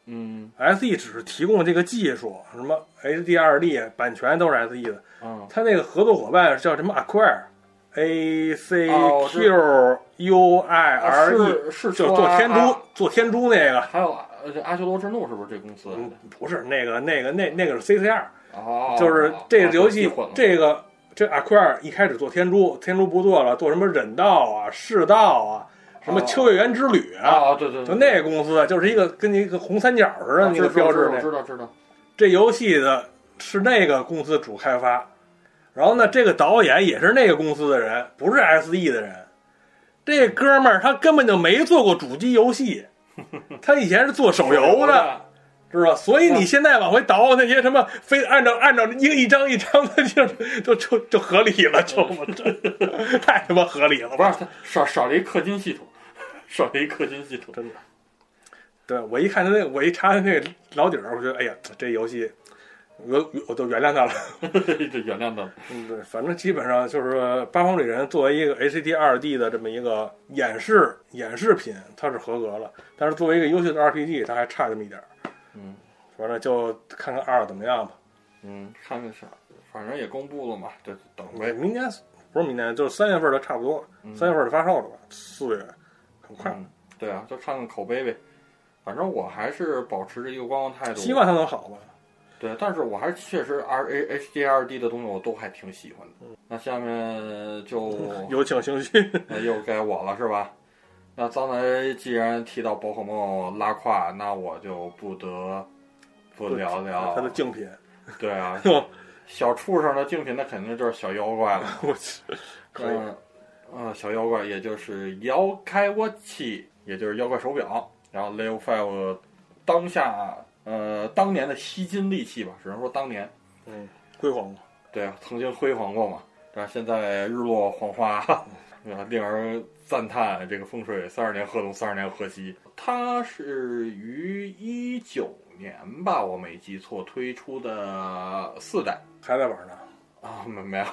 [0.07, 5.03] 嗯，SE 只是提供这个技术，什么 HDRD 版权都是 SE 的。
[5.23, 5.47] 嗯。
[5.49, 11.93] 他那个合作伙伴叫什么？Acquire，A C Q U I 啊 R E，是是。
[11.93, 13.81] 就是做天珠啊做天珠那个。
[13.81, 14.17] 还有
[14.63, 25.67] 阿修罗之怒是不是这公司嗯？，不是那个那个那那个是 CCR，哦，就是这个游戏这个这 Acquire 一开始做天珠，天珠不做了，做什么忍道啊、世道啊、
[26.05, 31.21] 什么哦秋叶原之旅啊，啊，对对，对就那个公司，就是一个跟一个红三角似的啊那个标志那。
[31.21, 31.73] 知道知道，
[32.17, 33.07] 这游戏的
[33.39, 35.07] 是那个公司主开发，
[35.73, 39.15] 然后呢，这个导演也是那个公司的人，不是 SE 的人。
[40.05, 42.87] 这哥们儿他根本就没做过主机游戏，
[43.63, 45.21] 他以前是做手游的。
[45.73, 45.97] 知道吧？
[45.97, 50.25] 所以你现在往回倒那些什么，非按照按照一个一张一张的，就
[50.61, 52.45] 就就就合理了，就这
[53.19, 54.31] 太他妈合理了吧？
[54.31, 55.85] 不是他少少了一氪金系统，
[56.49, 57.55] 少了一氪金系统。
[57.55, 57.75] 真的。
[58.87, 62.31] 对我一看他那，我一查他那个老底儿，我觉得哎呀，这游戏
[62.99, 64.13] 我我都原谅他了。
[64.93, 65.55] 这原谅他了。
[65.73, 72.71] 嗯，对，反正基本上就是说八方旅人作为一个 HT 二 D 的这么一个演示演示品，它是合格了。
[72.97, 75.05] 但是作为一个优秀的 RPG，它还差这么一点儿。
[75.55, 75.75] 嗯
[76.17, 77.93] 反正就看看二怎么样吧。
[78.43, 79.27] 嗯，看看啥，
[79.73, 81.53] 反正也公布了嘛，对，等没，呗。
[81.55, 81.83] 明年
[82.33, 84.97] 不是明年，就是三月份的差不多三月份就发售了吧？
[85.09, 85.67] 四月，
[86.29, 86.51] 很快。
[86.53, 86.67] 嗯，
[86.99, 88.17] 对啊，就看看口碑呗。
[88.85, 91.01] 反正我还是保持着一个观望态度。
[91.01, 91.77] 希望它能好吧。
[92.39, 96.15] 对，但是我还是确实 R A H D R D 的东西我都还挺喜欢的。
[96.23, 97.91] 嗯那下面就
[98.29, 99.11] 有请星勋。
[99.27, 100.51] 那 又该我了是吧？
[101.17, 105.67] 那刚才既然提到宝可梦拉胯，那我就不得
[106.37, 107.67] 不聊聊它的竞品。
[108.19, 108.85] 对啊， 哟，
[109.27, 111.67] 小畜生的竞品那肯定就是小妖怪了。
[111.83, 112.23] 我去，
[112.73, 112.97] 可以。
[112.97, 113.17] 嗯，
[113.77, 119.19] 呃，小妖怪也就是妖开沃器，也就是妖怪手表，然后 Level Five
[119.65, 123.29] 当下呃当年的吸金利器吧，只能说当年
[123.67, 124.63] 嗯，辉煌过。
[124.93, 126.23] 对啊，曾经辉煌过嘛，
[126.55, 128.25] 但是现在日落黄花，
[128.85, 129.05] 对吧？
[129.11, 132.55] 令人赞叹这个风水三十年河东，三十年河西。
[132.77, 139.01] 它是于一九年吧，我没记错推出的四代。
[139.21, 139.77] 还在玩呢。
[140.25, 140.87] 啊，没没有，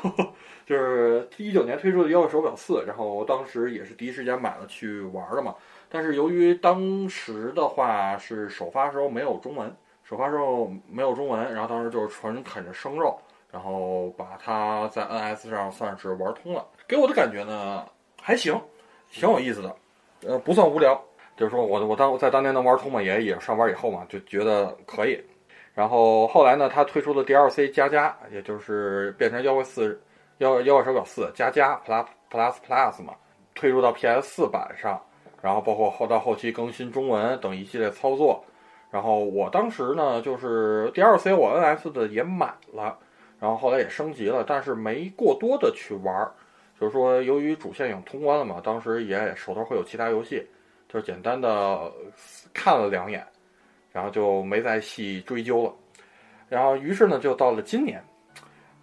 [0.66, 5.56] 就是一九年推出的妖怪手表四，然后当时也是第一时间买了去玩的嘛。
[5.88, 13.18] 但是由于当时的话是首发时候没有中文，首发时候没有中文，然后当时就是纯啃着生肉，
[13.50, 16.68] 然后把它在 NS 上算是玩通了。
[16.86, 17.86] 给我的感觉呢
[18.22, 18.60] 还行，
[19.10, 19.76] 挺有意思的，
[20.28, 21.02] 呃，不算无聊。
[21.38, 25.24] 就是说我我当我在当年能玩通嘛，也也上班以后嘛，就觉得可以。
[25.74, 30.00] 然后后来呢，它推出的 DLC 加加，也就是变成妖怪四
[30.40, 33.14] 妖妖怪手表四加加 Plus Plus Plus 嘛，
[33.56, 35.02] 推出到 PS 四版上，
[35.42, 38.44] 然后包括后到后期更新中文等一系列操作。
[38.90, 42.98] 然后我当时呢，就是 DLC 我 NS 的也买了，
[43.40, 46.32] 然后后来也升级了，但是没过多的去玩儿，
[46.78, 50.46] 就是说由于主线已经通关了嘛，当时也手头会有其他游戏，
[50.90, 51.90] 就是简单的
[52.54, 53.26] 看了两眼。
[53.92, 55.74] 然后就没再细追究了。
[56.50, 58.04] 然后于是呢，就到了今年，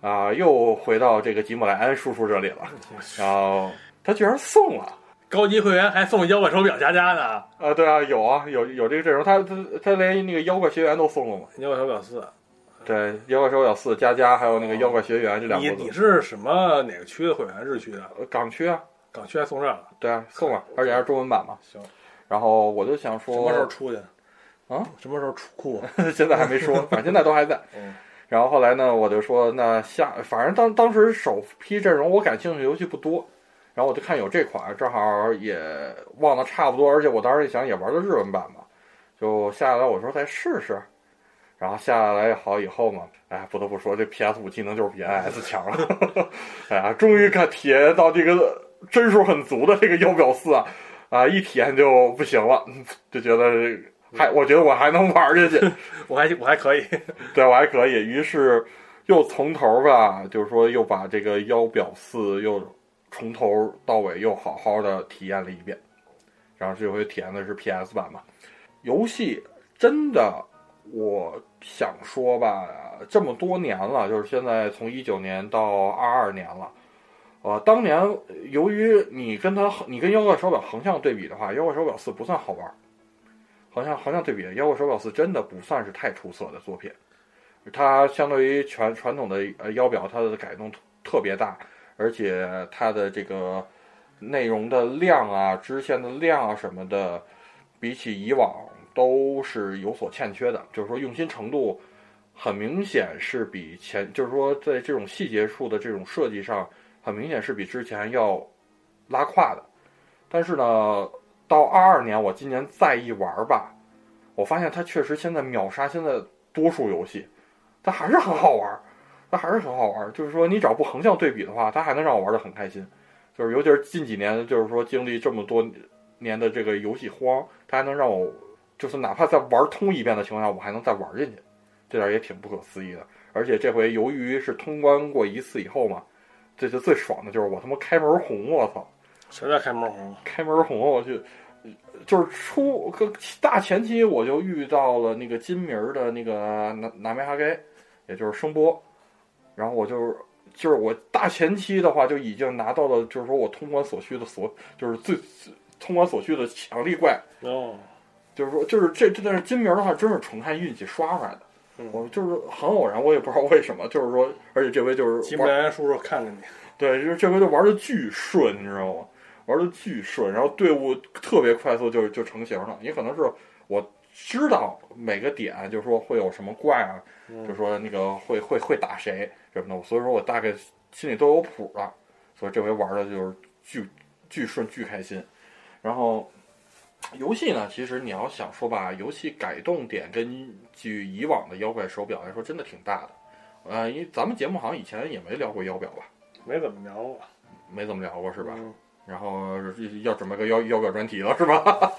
[0.00, 2.62] 啊、又回到这个吉姆莱安叔叔这里了。
[3.18, 3.70] 然后
[4.02, 4.94] 他居然送了。
[5.30, 7.44] 高级会员还送妖怪手表加加呢。
[7.58, 11.44] 啊，对啊，有啊，有有这个阵容，他他他连那个妖怪学员都送了嘛。
[11.58, 12.26] 妖怪手表四，
[12.86, 17.62] 对，妖怪手表四加加，还有那个妖怪学员这两你个你是什么哪个区的会员？
[17.62, 18.02] 日区的？
[18.18, 19.78] 呃港区啊，港区还送这个？
[20.00, 21.58] 对啊，送了，而且还是中文版嘛。
[21.60, 21.78] 行，
[22.26, 23.98] 然后我就想说什么时候，出去？
[24.68, 24.86] 啊？
[24.98, 25.82] 什么时候出库？
[26.14, 27.60] 现在还没说， 反正现在都还在。
[27.76, 27.94] 嗯
[28.28, 33.26] 然后后来呢，我就说那下，反正当当时首批阵容我感兴趣的游戏不多，
[33.72, 35.58] 然后我就看有这款，正好也
[36.18, 38.60] 忘得差不多，而且我当时一想也玩的日文版嘛，
[39.18, 40.78] 就下来我说再试试，
[41.56, 46.28] 然后下来好以后嘛，哎，不得不说这 PS 五技能就是比 NS 强了，
[46.68, 50.66] 哎呀，终于看体验到这个帧数很足的这个幺表四啊，
[51.08, 52.62] 啊，一体验就不行了，
[53.10, 53.74] 就觉得
[54.16, 55.72] 还我觉得我还能玩下去，
[56.08, 56.82] 我还我还可以，
[57.34, 57.92] 对我还可以。
[57.92, 58.64] 于是
[59.06, 62.62] 又从头吧，就是说又把这个腰表四又
[63.10, 65.78] 从头到尾又好好的体验了一遍。
[66.56, 68.20] 然后这回体验的是 PS 版嘛，
[68.82, 69.42] 游戏
[69.78, 70.44] 真的，
[70.90, 72.66] 我想说吧，
[73.08, 76.68] 这么多年了，就是现在从一九年到二二年了。
[77.42, 78.02] 呃，当年
[78.50, 82.74] 由于你跟它，你跟妖怪手表横向对比的话，妖怪手表四不算好玩。
[83.78, 86.90] 横向横向对比，妖怪手表四真的不算是太出色的作品。
[87.72, 90.70] 它相对于传传统的呃腰表，它的改动
[91.04, 91.56] 特别大，
[91.96, 93.64] 而且它的这个
[94.18, 97.22] 内容的量啊、支线的量啊什么的，
[97.78, 98.52] 比起以往
[98.94, 100.66] 都是有所欠缺的。
[100.72, 101.80] 就是说用心程度
[102.34, 106.68] 很明显是比前，就是说在这种细节处的这种设计上。
[107.00, 108.44] 很明显是比之前要
[109.06, 109.64] 拉胯的，
[110.28, 111.08] 但是呢，
[111.48, 113.74] 到二二年我今年再一玩吧，
[114.34, 117.26] 我发现它确实现在秒杀现在多数游戏，
[117.82, 118.80] 它还是很好玩，
[119.30, 120.12] 它还是很好玩。
[120.12, 122.86] 就是说你只要不横向对比的话，它还能让我玩的很开心。
[123.36, 125.66] 就是尤其是近几年，就是说经历这么多
[126.18, 128.30] 年的这个游戏荒，它还能让我
[128.76, 131.42] 就是哪怕再玩通一遍的情况下，我还能再玩进去，
[131.88, 133.06] 这点也挺不可思议的。
[133.32, 136.02] 而且这回由于是通关过一次以后嘛。
[136.60, 138.84] 这就最爽的就是我他妈开门红，我操！
[139.30, 140.14] 谁在开门红？
[140.24, 141.20] 开门红，我去，
[142.06, 147.58] 就是出个大前期我就遇到了那个金名的那个南南梅哈盖，
[148.06, 148.82] 也就是声波，
[149.54, 150.16] 然后我就是
[150.54, 155.16] 就是我大前期的话就已经拿到了，就是说我通关所需的所就是最
[155.78, 157.74] 通关所需的强力怪哦，
[158.34, 161.40] 就是说就是这这但是金名的话真是纯看运气刷出来的。
[161.92, 166.36] 我就是很偶然，我也不知道为什么，就是说，而且这回就是金布莱叔叔看着你，
[166.76, 169.06] 对，就是这回就玩的巨顺，你知道吗？
[169.48, 172.78] 玩的巨顺，然后队伍特别快速，就就成型了。
[172.80, 173.22] 也可能是
[173.66, 177.02] 我知道每个点，就是说会有什么怪啊，
[177.48, 180.54] 就说那个会会会打谁什么的，所以说我大概
[180.92, 181.92] 心里都有谱了。
[182.36, 183.34] 所以这回玩的就是
[183.64, 183.88] 巨
[184.30, 185.20] 巨顺，巨开心。
[185.82, 186.30] 然后。
[187.16, 193.10] 游戏呢，其实你要想说吧，游戏改动点根据以往的妖怪手表来说，真的挺大的。
[193.70, 196.02] 呃，因为咱们节目好像以前也没聊过妖表吧？
[196.44, 197.20] 没怎么聊过，
[197.72, 198.52] 没怎么聊过是吧？
[199.08, 199.56] 然后
[200.02, 201.92] 要准备个妖妖表专题了是吧？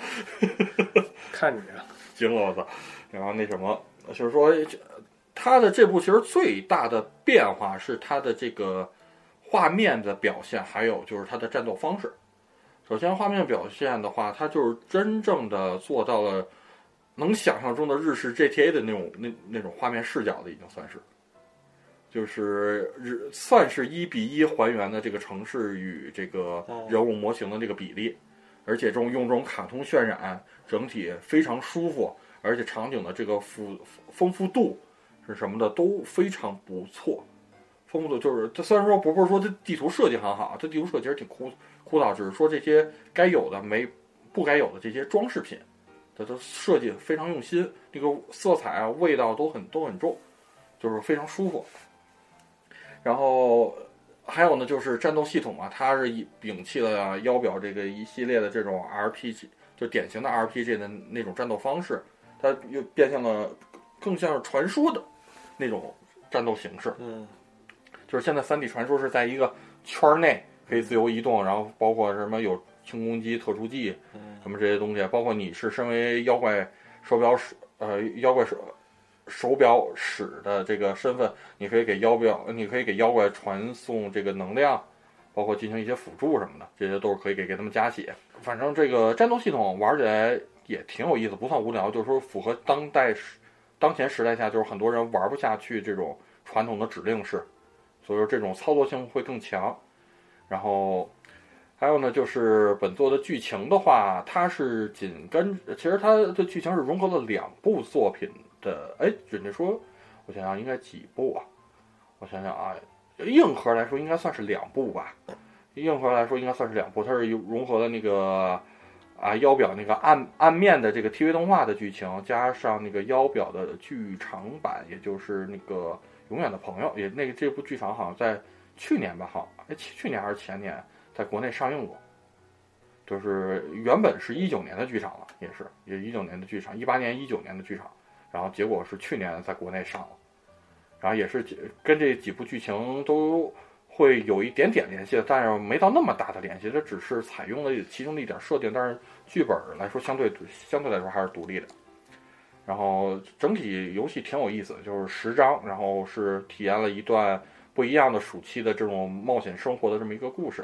[1.34, 1.84] 看你啊
[2.16, 2.68] 惊了我操！
[3.12, 3.82] 然后那什么，
[4.14, 4.54] 就是说，
[5.34, 8.88] 他的这部其实最大的变化是他的这个
[9.42, 12.14] 画面的表现，还有就是他的战斗方式。
[12.88, 16.48] 首先，画面表现的话，它就是真正的做到了
[17.16, 21.00] 能想象中的日式 GTA 的那种那那种画面视角的，已经算是，
[22.10, 28.18] 就是日算是一比一还原的这个城市与这个人物模型的这个比例，
[28.66, 33.78] 而且这种用这种卡通渲染，整体非常舒服，而且场景的这个富
[34.12, 34.80] 丰富度
[35.28, 37.24] 是什么的都非常不错。
[37.86, 41.52] 丰富度就是，它虽然说不是说它地图设计很好，它地图设计其实挺枯。
[41.84, 43.88] 枯燥，只是说这些该有的没
[44.32, 45.58] 不该有的这些装饰品，
[46.16, 50.16] 它的设计非常用心，那个色彩啊、味道都很都很重，
[50.80, 51.66] 就是非常舒服。
[53.04, 53.76] 然后
[54.26, 56.08] 还有呢，就是战斗系统啊，它是
[56.42, 62.04] 摒弃了腰表这个一系列的这种 RPG，就典型的 RPG 的那种战斗方式，
[62.42, 63.50] 它又变相了
[64.00, 65.04] 更像是传说的
[65.58, 65.94] 那种
[66.30, 66.94] 战斗形式。
[67.00, 67.28] 嗯，
[68.08, 70.44] 就是现在三 D 传说是在一个圈内。
[70.70, 73.92] 可以自由移动，然后包括什么有轻攻击、特殊技，
[74.44, 78.56] 什么这些东西，包括你是身为妖怪手表使，呃，妖怪手
[79.30, 84.84] 手表使的这个身份，你可以给妖表，你可以给妖怪传送这个能量，
[85.34, 88.14] 包括进行一些辅助什么的，这些都是可以给给他们加血。
[88.42, 93.14] 反正这个战斗系统玩起来也挺有意思，不算无聊，就是说符合当代
[93.78, 97.46] 当前时代下，就是很多人玩不下去这种传统的指令式，
[98.02, 99.78] 所以说这种操作性会更强。
[100.48, 101.08] 然后，
[101.78, 108.28] 还有呢，就是本作的剧情的话，它是紧跟，其实它的剧情是融合了两部作品
[108.62, 108.96] 的。
[109.00, 109.82] 哎，人家说，
[110.26, 111.44] 我想想应该几部啊？
[112.20, 112.76] 我想想啊，
[113.18, 115.14] 硬核来说应该算是两部吧。
[115.76, 118.62] 硬核来说应该算是两部，它是融合了那个
[119.20, 125.98] 啊腰表那个暗暗面的这个 TV 动画的剧情，加上那个腰表的剧场版，也就是那个
[126.30, 128.42] 永远的朋友，也那个这部剧场好像在。
[128.82, 130.82] 去年吧，好，哎，去年还是前年，
[131.14, 131.98] 在国内上映过，
[133.06, 137.92] 就是原本是一九年的剧场了，也是，也一九年的剧场，一八年、一九年的剧场，
[138.32, 140.10] 然后结果是去年在国内上了，
[141.00, 141.44] 然后也是
[141.84, 143.54] 跟这几部剧情都
[143.88, 151.68] 会有一点点联系，但是没到那么大的联系，它只是采用了其中的一点设定，但是剧本来说相对相对来说还是独立的。
[152.66, 157.42] 然后整体游戏挺有意思，就是十章，然后是体验了一段
[157.74, 160.64] 不一样的暑期的这种冒险生活的这么一个故事，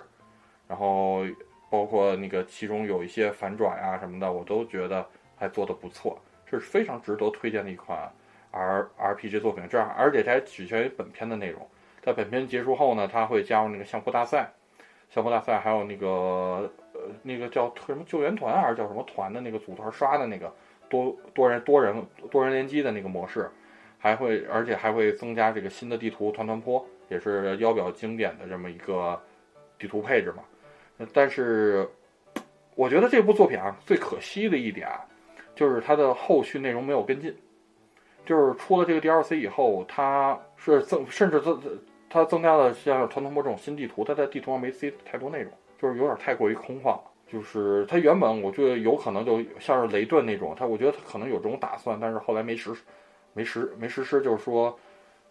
[0.68, 1.26] 然后
[1.68, 5.04] 包括那个其中有一些反转啊什么的，我都觉得
[5.36, 8.12] 还做得不错，是非常值得推荐的一款
[8.52, 9.64] R RPG 作品。
[9.70, 11.68] 这样，而且它还只限于本片的内容，
[12.02, 14.52] 在本片结束后呢，它会加入那个相扑大赛，
[15.10, 20.54] 相扑大赛还有那个呃那个叫什么救援团还是叫什么团的那个组团刷的那个。
[20.88, 23.50] 多多人多人多人联机的那个模式，
[23.98, 29.20] 还会而且还会增加这个新的地图团团坡，也是腰表经典的这么一个
[29.80, 30.44] 地图配置嘛。
[31.12, 31.90] 但是
[32.76, 34.88] 我觉得这部作品啊，最可惜的一点
[35.56, 37.36] 就是它的后续内容没有跟进。
[38.26, 41.62] 就是出了这个 DLC 以后，它是增甚至增
[42.10, 47.00] 它增加了像团团坡这种新地图，它在地图上没塞太多内容，就是有点太过于空旷。
[47.28, 52.72] 就是它原本我觉得有可能就像是雷顿那种，它我觉得它可能有这种打算，但是后来没实，
[53.34, 54.22] 没实没实施。
[54.22, 54.76] 就是说，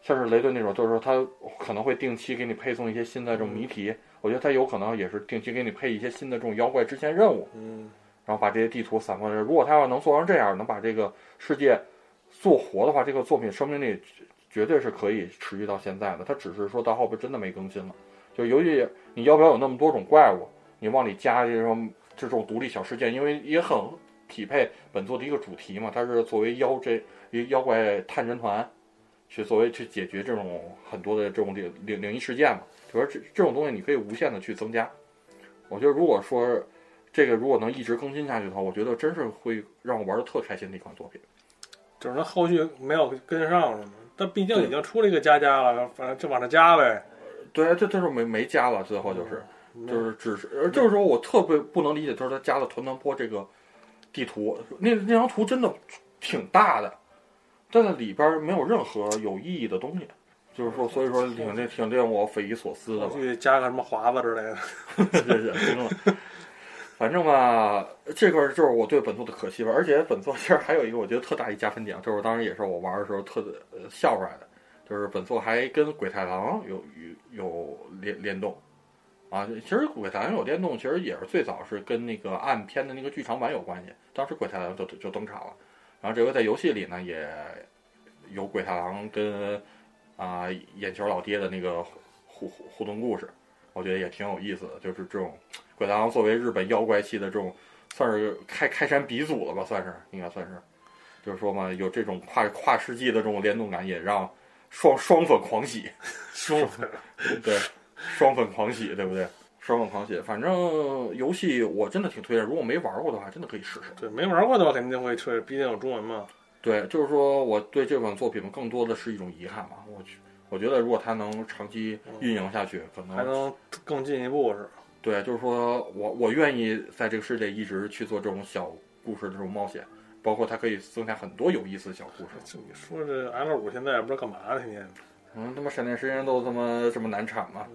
[0.03, 1.27] 像是雷顿那种，就是说它
[1.59, 3.95] 可能会定期给你配送一些新的这种谜题。
[4.21, 7.49] 我觉得它有可能也是定期给你配一些新的这种妖怪支线任务。
[7.55, 7.91] 嗯，
[8.25, 9.35] 然后把这些地图散放。
[9.35, 11.79] 如果他要能做成这样，能把这个世界
[12.31, 14.01] 做活的话，这个作品生命力
[14.51, 16.25] 绝对是可以持续到现在的。
[16.25, 17.95] 他只是说到后边真的没更新了。
[18.37, 20.49] 就尤其你要不要有那么多种怪物？
[20.81, 23.79] 你往里加这种这种独立小事件，因为也很
[24.27, 25.91] 匹配本作的一个主题嘛。
[25.95, 28.69] 它是作为妖这一妖怪探侦团，
[29.29, 30.61] 去作为去解决这种
[30.91, 32.63] 很多的这种灵灵灵异事件嘛。
[32.93, 34.91] 就是这这种东西你可以无限的去增加。
[35.69, 36.61] 我觉得如果说
[37.14, 41.18] 这个如果能一直更新下去的话，我觉得真是会让我玩的特开心的一款作品。
[41.98, 43.92] 就是它后续没有跟上是吗？
[44.16, 47.03] 但毕竟已经出了一个加加了，反正就往上加呗。
[47.53, 49.42] 对，这这是没没加了，最后就是。
[49.88, 53.44] 就是只是，就是说我特别不能理解，就是他加了团团坡这个
[54.12, 55.74] 地图，那那张图真的
[56.20, 56.94] 挺大的，
[57.72, 60.07] 但在里边没有任何有意义的东西，
[60.57, 63.11] 就是说，所以说挺令挺令我匪夷所思的。
[63.11, 64.57] 去加个什么华子之类的，
[65.27, 65.90] 这行了。
[66.97, 69.73] 反正吧，这块儿就是我对本作的可惜吧。
[69.75, 73.41] 而且本作其实还有一个我觉得特大一加分点，就是当时也是我玩的时候特
[73.73, 74.49] 呃笑出来的，
[74.89, 76.77] 就是本作还跟鬼太郎有
[77.33, 78.57] 有有联联动。
[79.31, 83.93] 啊，其实鬼太郎有电动，其实也是最早是跟那个暗片的那个剧场版有关系。
[84.13, 85.53] 当时鬼太郎就就登场了，
[86.01, 87.29] 然后这回在游戏里呢，也
[88.31, 89.61] 有鬼太郎跟
[90.17, 93.29] 啊眼球老爹的那个互互互动故事，
[93.73, 94.79] 我觉得也挺有意思的。
[94.79, 95.37] 就是这种
[95.77, 97.55] 鬼太郎作为日本妖怪系的这种，
[97.95, 100.53] 算是开开山鼻祖了吧，算是应该算是。
[101.25, 104.31] 就是说嘛，有这种跨跨世纪的这种联动感，也让
[104.71, 105.89] 双双粉狂喜，
[106.33, 106.89] 双粉
[107.43, 107.59] 对。
[108.19, 109.27] 双粉狂喜，对不对？
[109.59, 112.45] 双粉狂喜，反正游戏我真的挺推荐。
[112.45, 113.93] 如果没玩过的话，真的可以试试。
[113.99, 116.27] 对，没玩过的话肯定会推，毕竟有中文嘛。
[116.61, 119.77] 对，就是说我对这款作品更多的是一种遗憾吧。
[119.89, 120.19] 我去，
[120.51, 123.51] 我觉得如果它能长期运营下去，可能还能
[123.85, 124.69] 更进一步是。
[125.05, 128.73] 对，就是说我我愿意在这个世界一直去做这种小
[129.05, 129.85] 故事的这种冒险，
[130.23, 132.57] 包括它可以增加很多有意思的小故事。
[132.57, 134.88] 你说这 L 五现在也不知道干嘛呢，天天。
[135.37, 137.67] 嗯，他妈闪电时间都他妈这么难产吗？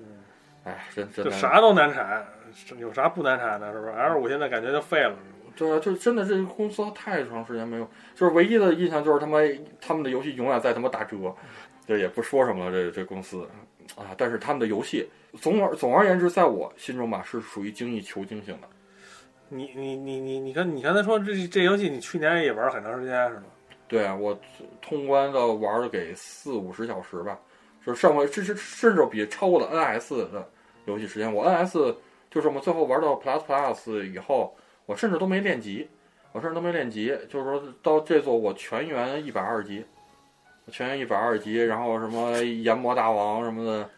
[0.63, 2.26] 哎，真真就啥都难产，
[2.80, 3.72] 有啥不难产的？
[3.72, 5.15] 是不是？L 五现在感觉就废了。
[5.56, 9.39] 对啊，就真的这个公司太长时间没有，就是唯一的印象就是他妈
[9.80, 11.36] 他们的游戏永远在他妈打折，
[11.86, 12.72] 这也不说什么了。
[12.72, 13.48] 这这公司
[13.96, 15.08] 啊，但是他们的游戏
[15.39, 18.68] 总而总而言之，在我心中吧，是属于精益求精型的。
[19.50, 23.44] 你你你你你看你刚才说这这游戏，你去年也玩很长时间是吗？
[23.88, 24.40] 对啊，我
[24.82, 27.40] 通关的玩了给四五十小时吧。
[27.86, 30.48] 就上回甚至甚至比超过了 NS 的
[30.86, 31.34] 游戏时间。
[31.34, 31.96] 我 NS
[32.30, 34.56] 就是我们最后玩到 Plus Plus 以后，
[34.86, 35.90] 我甚至都没练级，
[36.34, 37.08] 我甚至都没练级。
[37.30, 39.84] 就是说到这座我全员一百二级，
[40.67, 43.90] 全员一百二级，然后什么研磨大王什么的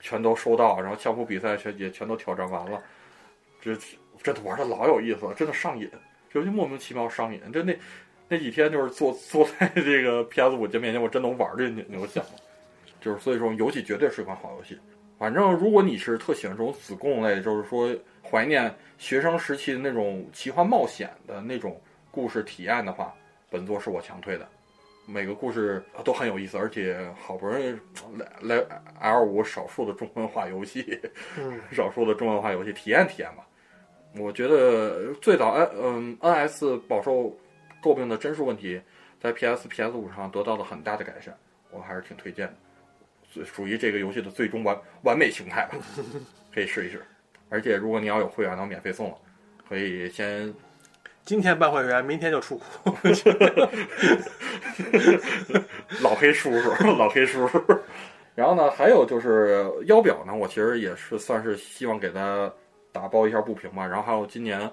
[0.00, 2.82] 全都收到，然后相扑比赛全也全都挑战完了。
[3.60, 3.76] 这
[4.22, 5.90] 这玩的老有意思了，真的上瘾，
[6.32, 7.40] 尤其莫名其妙上瘾。
[7.52, 7.76] 就那
[8.28, 12.24] 那几天就是坐 坐在这个 PS 五键面前，我真能玩进去，你有想？
[13.00, 14.78] 就是所以说，游戏绝对是一款好游戏。
[15.18, 17.88] 反正如果你是特喜欢这种子供类，就是说
[18.22, 21.80] 怀念学生时期的那种奇幻冒险的那种
[22.10, 23.14] 故事体验的话，
[23.48, 24.48] 本作是我强推的。
[25.06, 27.70] 每个故事都很有意思，而且好不容易
[28.18, 28.66] 来来
[29.00, 31.00] L 五少数的中文化游戏，
[31.70, 33.46] 少数的中文化游戏体验体验吧。
[34.18, 37.36] 我觉得最早 N 嗯 NS 饱受
[37.82, 38.80] 诟病的帧数问题，
[39.20, 41.36] 在 PS PS 五上得到了很大的改善，
[41.70, 42.54] 我还是挺推荐的。
[43.30, 45.76] 最属于这个游戏的最终完完美形态吧，
[46.52, 47.04] 可以试一试。
[47.48, 49.18] 而且如果你要有会员，能免费送了，
[49.68, 50.52] 可以先
[51.26, 52.64] 今天办会员，明天就出库。
[56.00, 57.60] 老黑叔叔， 老黑叔叔。
[58.36, 62.48] 然后呢，还有就是腰表呢，我其实也是算是希望给他
[62.92, 63.84] 打包一下不平吧。
[63.84, 64.70] 然后还有今年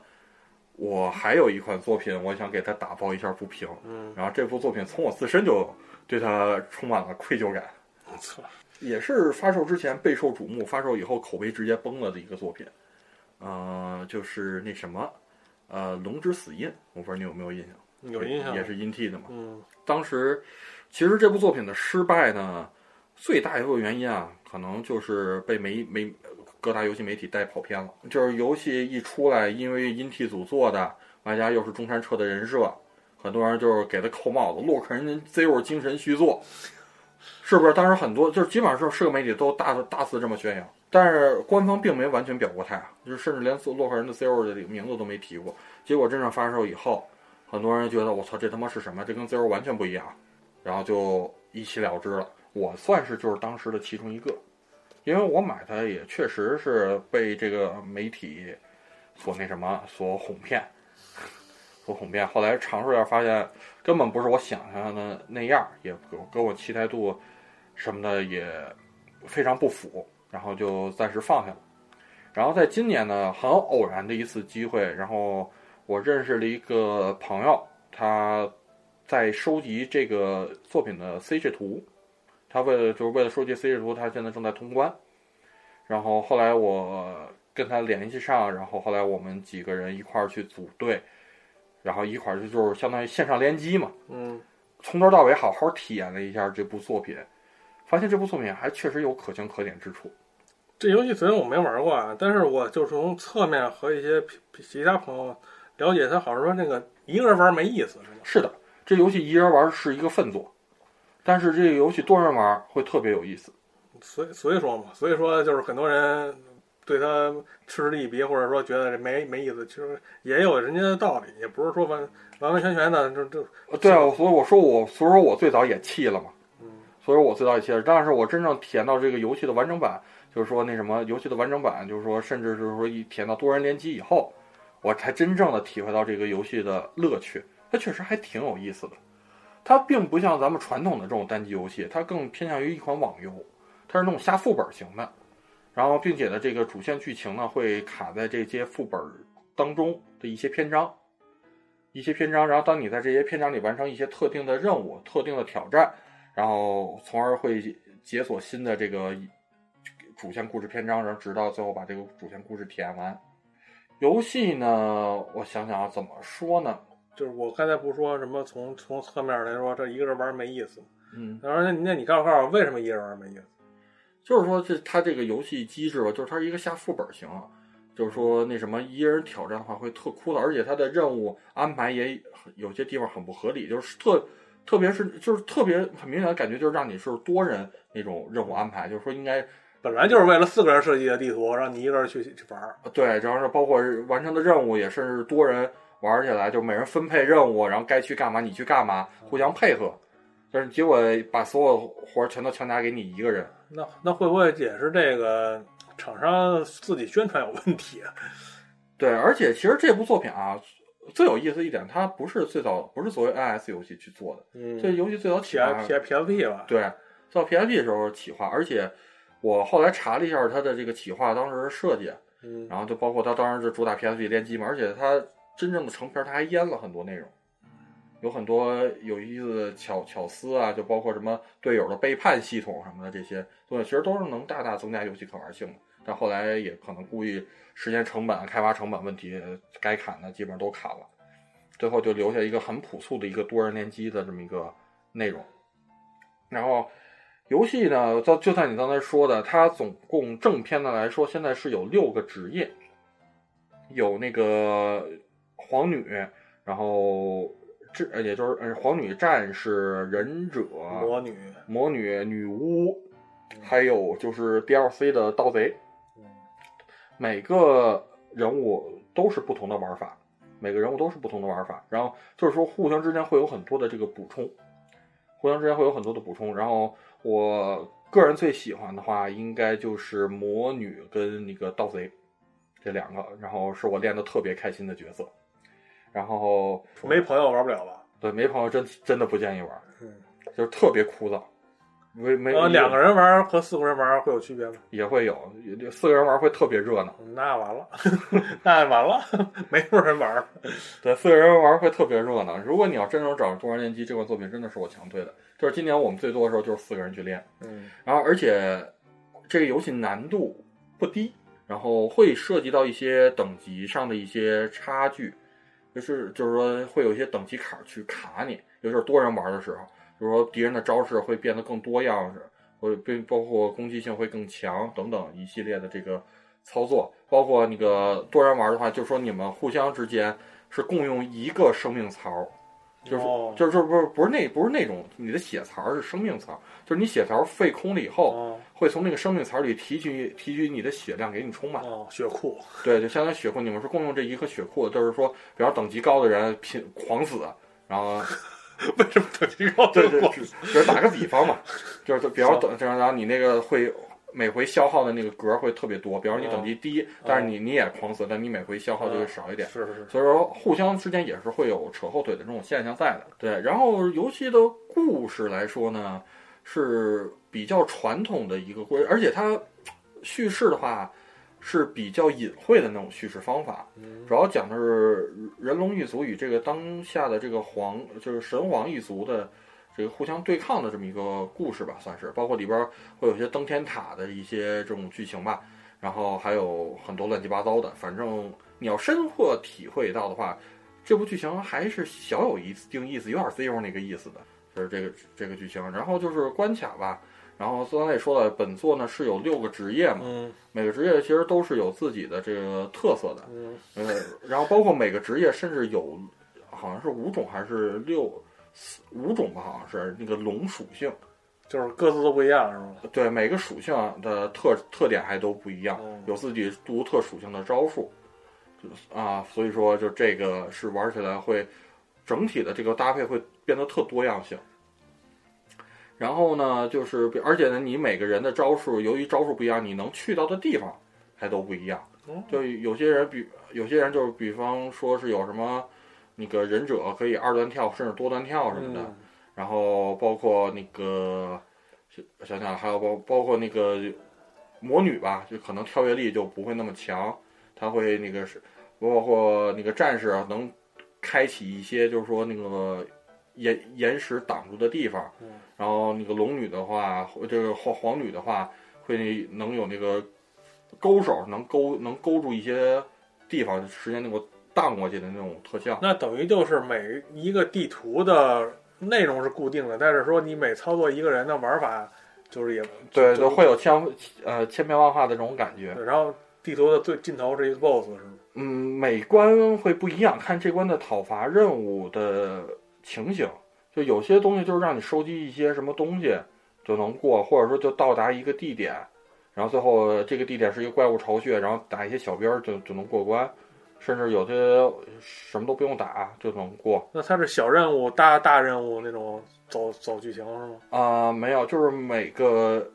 [0.74, 3.68] 我还有一款作品，我想给他打包一下不平。
[3.84, 5.68] 嗯，然后这部作品从我自身就
[6.06, 7.64] 对他充满了愧疚感，
[8.12, 8.43] 没错。
[8.80, 12.64] 也是发售之前备受瞩目，发售以后口碑直接崩了的一个作品。
[13.39, 15.12] 呃，就是那什么，
[15.74, 18.11] 呃，《龙之死印》，我不知道你有没有印象？
[18.11, 18.53] 有印象。
[18.53, 19.26] 也是 INT 的嘛。
[19.30, 20.39] 嗯，当时
[20.91, 22.69] 其实这部作品的失败呢，
[23.15, 26.13] 最大一个原因啊，可能就是被媒媒
[26.61, 27.89] 各大游戏媒体带跑偏了。
[28.07, 32.71] 就是游戏一出来，因为 INT 组做的，外加又是中山彻的人设，
[33.17, 36.39] 很多人就是给他扣帽子，洛克人 Zero 精神续作，
[37.41, 37.74] 是不是？
[37.74, 45.56] 当时很多就是基本上是是个媒体都大大肆这么宣扬，但是官方并没完全表过态，就是甚至连洛克人的 Zero 的名字都没提过。
[45.84, 47.10] 结果真正发售以后，
[47.50, 49.04] 很多人觉得我操，这他妈是什么？
[49.04, 50.06] 这跟 Zero 完全不一样，
[50.64, 52.30] 然后就一起了之了。
[52.54, 54.32] 我算是就是当时的其中一个，
[55.04, 58.56] 因为我买它也确实是被这个媒体
[59.16, 60.64] 所那什么所哄骗，
[61.84, 62.28] 所哄骗。
[62.28, 63.50] 后来尝试一下，发现
[63.82, 65.96] 根本不是我想象的那样，也
[66.32, 67.20] 跟我期待度
[67.74, 68.48] 什么的也
[69.26, 71.57] 非常不符，然后就暂时放下了。
[72.34, 75.51] 然后在今年呢，很偶然的一次机会，然后
[75.86, 78.51] 我认识了一个朋友，他
[79.05, 81.79] 在收集这个作品的 CG 图。
[82.49, 84.91] 他为了就是为了收集 CG 图，他现在正在通关。
[85.86, 87.15] 然后后来我
[87.53, 90.99] 跟他联系上，然后后来我们几个人一块儿去组队，
[91.84, 93.91] 然后一块儿就就是相当于线上联机嘛。
[94.07, 94.41] 嗯，
[94.81, 97.15] 从头到尾好好体验了一下这部作品，
[97.86, 100.11] 发现这部作品还确实有可圈可点之处。
[100.80, 104.21] 这游戏虽然我没玩过啊，但是我就从侧面和一些
[104.61, 105.36] 其他朋友
[105.78, 108.17] 了解，他好像说那个一个人玩没意思，是吗？
[108.24, 108.51] 是的，
[108.86, 110.49] 这游戏一人玩是一个粪作。
[111.24, 113.49] 但是这个游戏多人玩会特别有意思，
[114.01, 116.36] 所以所以说嘛，所以说就是很多人
[116.86, 117.34] 对他
[117.65, 121.97] 嗤之以鼻，或者说觉得这没没意思，其实也有人家的道理，也不是说完
[122.39, 123.47] 完完全全的就就。
[123.80, 126.30] 对啊，所以我说我，所以说我最早也弃了嘛，
[126.61, 126.67] 嗯，
[127.05, 127.82] 所以说我最早也弃了。
[127.82, 130.01] 但是我真正体验到这个游戏的完整版，
[130.34, 134.34] 就是说那什么游戏的完整版，就是说甚至就是说一体验到多人联机以后，
[134.81, 138.93] 我才真正的体会到这个游戏的乐趣，它确实还挺有意思的。
[139.63, 143.31] 它并不像咱们传统的这种单机游戏，它更偏向于一款网游，
[143.88, 145.09] 它是那种下副本型的，
[145.73, 148.99] 然后并且呢，这个主线剧情呢会卡在这些副本
[149.55, 150.93] 当中的一些篇章，
[151.93, 155.93] 一些篇章，然后当你在这些篇章里完成一些特定的任务、特定的挑战，
[156.34, 157.61] 然后从而会
[158.03, 159.15] 解锁新的这个
[160.24, 163.19] 主线故事篇章，然后直到最后把这个主线故事体验完。
[163.99, 166.80] 游戏呢，我想想啊，怎么说呢？
[167.13, 170.82] 就是我刚才不说什么从从侧面来说，这一个人玩没意思。
[171.13, 173.43] 嗯，然后那那你告诉告诉我为什么一个人玩没意思？
[174.24, 177.28] 就是说这它这个游戏机制吧，就是它是一个下副本型，
[177.93, 182.17] 就是说那什么一人挑战的话会特枯燥，而且它的任务安排也
[182.55, 184.26] 有些地方很不合理，就是特
[184.65, 189.45] 特别是就是特别很明显的感觉，就是让你是多人那种任务安排，就是说应该
[189.84, 192.75] 本来就是为了四个人设计的地图，让你一个人去去玩儿。
[192.93, 195.69] 对，主要是包括完成的任务也甚至多人。
[196.01, 199.89] 玩起来就每人分配任务，然后该去干嘛你去干嘛，互相配合。
[200.51, 200.99] 但是结果
[201.31, 205.63] 把所有活儿全都强加给你一个人，那那会不会也是这个
[205.97, 208.11] 厂商自己宣传有问题啊？
[208.99, 210.59] 对，而且其实这部作品啊，
[211.15, 216.65] 最有意思一点，它不是最早不是作为 NS 游戏去做的，嗯，这游戏最早起 P P S P 吧？
[216.67, 216.91] 对，
[217.31, 218.91] 到 P S P 的时候企划，而且
[219.44, 225.24] 我后来查了一下它的这个企划当时设计，嗯，然后就包括它当时是主打 P S P 联机嘛，而且它。
[225.56, 227.30] 真正的成片，它还阉了很多内容，
[228.22, 235.74] 有很多有意思的巧巧思啊，就包括什么队友的背叛系统什么的这些东西，其实都是能大大增加游戏可玩性的。
[236.04, 239.39] 但后来也可能故意时间成本、开发成本问题，
[239.80, 241.06] 该砍的基本上都砍了，
[241.78, 244.74] 最后就留下一个很朴素的一个多人联机的这么一个
[245.12, 245.39] 内容。
[246.50, 246.89] 然后
[247.48, 252.72] 游戏呢，就就像你刚才说的，它总共正片的来说，现在是有六个职业，
[253.89, 255.08] 有那个。
[255.56, 256.06] 皇女，
[256.66, 257.50] 然后
[257.94, 260.62] 这也就是呃，皇女战士、忍者、
[261.02, 261.34] 魔女、
[261.68, 263.00] 魔女、女巫，
[263.62, 265.74] 还有就是 DLC 的盗贼。
[267.18, 270.18] 每个人物都是不同的玩法，
[270.60, 271.84] 每个人物都是不同的玩法。
[271.89, 274.50] 然后就是说，互相之间会有很多的这个补充，
[275.38, 276.56] 互相之间会有很多的补充。
[276.58, 282.11] 然后我个人最喜欢的话，应该就是魔女跟那个盗贼
[282.82, 285.28] 这两个，然后是我练的特别开心的角色。
[286.11, 288.03] 然后没朋友玩不了吧？
[288.19, 290.13] 对，没朋友真真的不建议玩，嗯，
[290.55, 291.41] 就是特别枯燥。
[292.16, 294.74] 没没呃，两个人玩和四个人玩会有区别吗？
[294.91, 295.36] 也会有，
[295.89, 297.16] 四个人玩会特别热闹。
[297.34, 297.88] 那完了，
[298.61, 299.20] 那完了，
[299.70, 300.45] 没有人玩。
[301.01, 302.57] 对，四个人玩会特别热闹。
[302.59, 305.34] 如果你要真正找多人联机，这款作品真的是我强推的。
[305.57, 308.86] 就是今年我们最多的时候就是四个人去练，嗯，然后而且
[309.49, 310.64] 这个游戏难度
[310.99, 311.34] 不低，
[311.66, 315.34] 然后会涉及到一些等级上的一些差距，
[315.95, 319.78] 就是就是说会有一些等级坎儿去卡你，尤其是多人玩的时候。
[320.24, 322.41] 比如说敌人的招式会变得更多样式，
[322.80, 326.24] 会并包括攻击性会更强等等一系列的这个
[326.63, 330.34] 操作，包括那个多人玩的话，就是说你们互相之间
[330.69, 332.47] 是共用一个生命槽，
[333.03, 333.24] 就是
[333.57, 341.84] 就是就是不是不是那不是那种你的血槽是生命槽，就是你血槽废空了以后，会从那个生命槽里提取提取你的血量给你充满。
[341.84, 342.57] 哦，血库。
[342.82, 347.41] 对，就相当于血库，你们是共用这一个血库，就是说，比方等级高的人拼狂死，
[347.89, 348.21] 然后。
[348.97, 349.88] 为什么等级高？
[349.88, 351.59] 对对，就是打个比方嘛，
[352.03, 353.93] 就是比方等，然后你那个会
[354.32, 356.19] 每回消耗的那个格会特别多。
[356.19, 359.67] 比方你等级低，但是你你也狂死，但你每回消耗就会少一点。
[359.69, 360.07] 是是是。
[360.09, 363.28] 所以说互相之间也是会有扯后腿的这种现象在的。
[363.38, 364.57] 对，然后游戏的
[364.93, 366.21] 故事来说呢，
[366.63, 369.59] 是比较传统的一个故事，而且它
[370.24, 371.11] 叙事的话。
[371.66, 373.88] 是比较隐晦的那种叙事方法，
[374.28, 379.49] 主要讲的是人龙一族与这个当下的这个皇，就是神皇一族的
[379.95, 382.34] 这个互相对抗的这么一个故事吧，算是。
[382.34, 382.86] 包括里边
[383.18, 385.61] 会有些登天塔的一些这种剧情吧，
[386.01, 387.89] 然后还有很多乱七八糟的。
[387.95, 390.57] 反正你要深刻体会到的话，
[391.05, 394.41] 这部剧情还是小有一定意思，有点 ZO 那个意思的，
[394.76, 395.82] 就是这个这个剧情。
[395.91, 397.22] 然后就是关卡吧。
[397.58, 400.22] 然后刚才也说了，本作呢是有六个职业嘛，
[400.72, 403.43] 每个职业其实都是有自己的这个特色的，
[403.95, 404.16] 呃，
[404.47, 406.20] 然后包括每个职业甚至有，
[406.70, 408.24] 好像是五种还是六
[409.12, 411.12] 五种吧，好像是那个龙属性，
[411.70, 412.95] 就是各自都不一样，是吗？
[413.12, 418.12] 对，每个属性的特特点还都不一样，有自己独特属性的招数，
[419.14, 421.66] 啊，所以说就这个是玩起来会
[422.26, 424.58] 整体的这个搭配会变得特多样性。
[426.24, 430.97] 然后呢，就是而且呢，你每个人的招数，由于招数不一样，你能去到的地方
[431.36, 432.01] 还都不一样。
[432.49, 435.84] 就有些人比有些人就是比方说是有什么
[436.36, 439.13] 那个忍者可以二段跳甚至多段跳什么的，
[439.53, 441.61] 然后包括那个
[442.45, 443.99] 想想还有包包括那个
[444.80, 447.38] 魔女吧，就可能跳跃力就不会那么强，
[447.76, 448.61] 他会那个是
[448.97, 450.71] 包括那个战士能
[451.19, 453.05] 开启一些就是说那个。
[453.56, 455.30] 岩岩石挡住的地方，
[455.78, 458.70] 然后那个龙女的话，这个黄黄女的话，
[459.04, 460.24] 会能有那个
[460.99, 463.01] 勾手，能勾能勾住一些
[463.47, 464.43] 地方，实现那个
[464.74, 465.99] 荡过去的那种特效。
[466.01, 472.12] 那等于就是每一个地图的内容是固定的，但是说你每操作一个人的玩法，
[472.49, 472.82] 就是也
[473.12, 473.93] 对，就会有千
[474.43, 475.93] 呃千变万化的这种感觉。
[476.04, 476.34] 然后
[476.64, 478.34] 地图的最尽头是一个 BOSS，是吗？
[478.56, 482.64] 嗯，每关会不一样，看这关的讨伐任务的。
[483.04, 483.47] 情形
[483.93, 486.36] 就有些东西就是让你收集一些什么东西
[486.84, 488.95] 就能过，或者说就到达一个地点，
[489.54, 493.47] 然后最后这个地点是一个怪物巢穴，然后打一些小兵就就能过关，
[493.99, 494.54] 甚至有些
[495.20, 497.08] 什么都不用打就能过。
[497.14, 500.76] 那它是小任务、大大任务那种走走剧情是吗？
[500.89, 502.89] 啊，没有，就是每个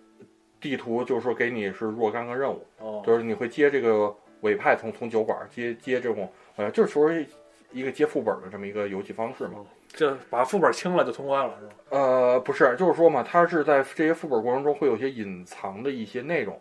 [0.61, 2.67] 地图就是说给你是若干个任务，
[3.07, 7.09] 就是你会接这个委派从从酒馆接接这种，呃，就是说
[7.71, 9.65] 一个接副本的这么一个游戏方式嘛。
[9.89, 11.73] 就把副本清了就通关了，是吧？
[11.91, 16.61] 呃，不是，就是说嘛，它是在这些副本过程中会有些隐藏的一些内容，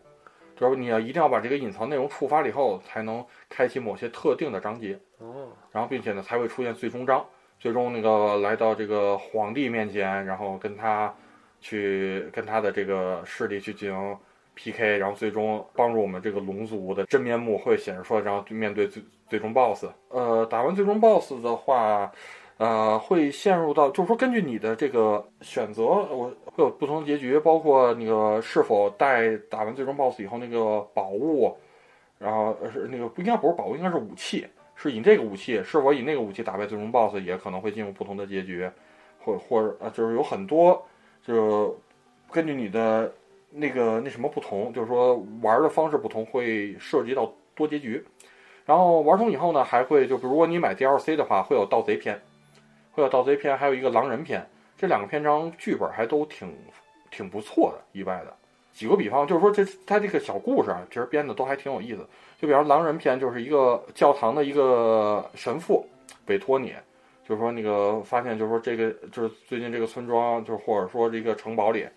[0.56, 4.98] 就是你要一定要把这个隐藏内容触发了以后，才能开启某些特定的章节。
[5.20, 5.50] 哦。
[5.72, 7.24] 然后，并且呢，才会出现最终章，
[7.60, 11.14] 最终那个来到这个皇帝面前，然后跟他
[11.60, 14.18] 去跟他的这个势力去进行
[14.56, 19.88] PK，然后最终帮助我们这个龙族的真面目会显示出来，然后面对最最终 BOSS。
[20.10, 22.10] 呃，打完最终 BOSS 的话。
[22.58, 31.56] 呃，会陷入到，就是说，根据你的这个选择，我会有不同的结局，包括那个是否带打完最终 BOSS 以后那个宝物，
[32.18, 38.68] 然后是那个不应该不是宝物，应该是武器，是以这个武器，是否以那个武器打败最终 BOSS，也可能会进入不同的结局，
[39.20, 40.84] 或或者啊，就是有很多，
[41.22, 41.74] 就是
[42.32, 43.14] 根据你的
[43.52, 48.04] 那个那什么不同，就是说玩的方式不同，会涉及到多结局。
[48.66, 52.20] 然后玩通以后呢，还会就比如果你买 DLC 的话，会有盗贼篇。
[52.98, 54.44] 会有盗贼篇，还有一个狼人篇，
[54.76, 56.52] 这两个篇章剧本还都挺
[57.12, 58.34] 挺不错的，意外的。
[58.74, 62.00] 举个比方，就是说这他这个小故事啊，其实编的都还挺有意思。
[62.42, 65.88] 就比方狼人篇，就是一个教堂的一个神父
[66.26, 66.74] 委托你，
[67.24, 71.88] 就是说那个发现，就是说这个就是最近这个村庄，就是或者说这个城堡里，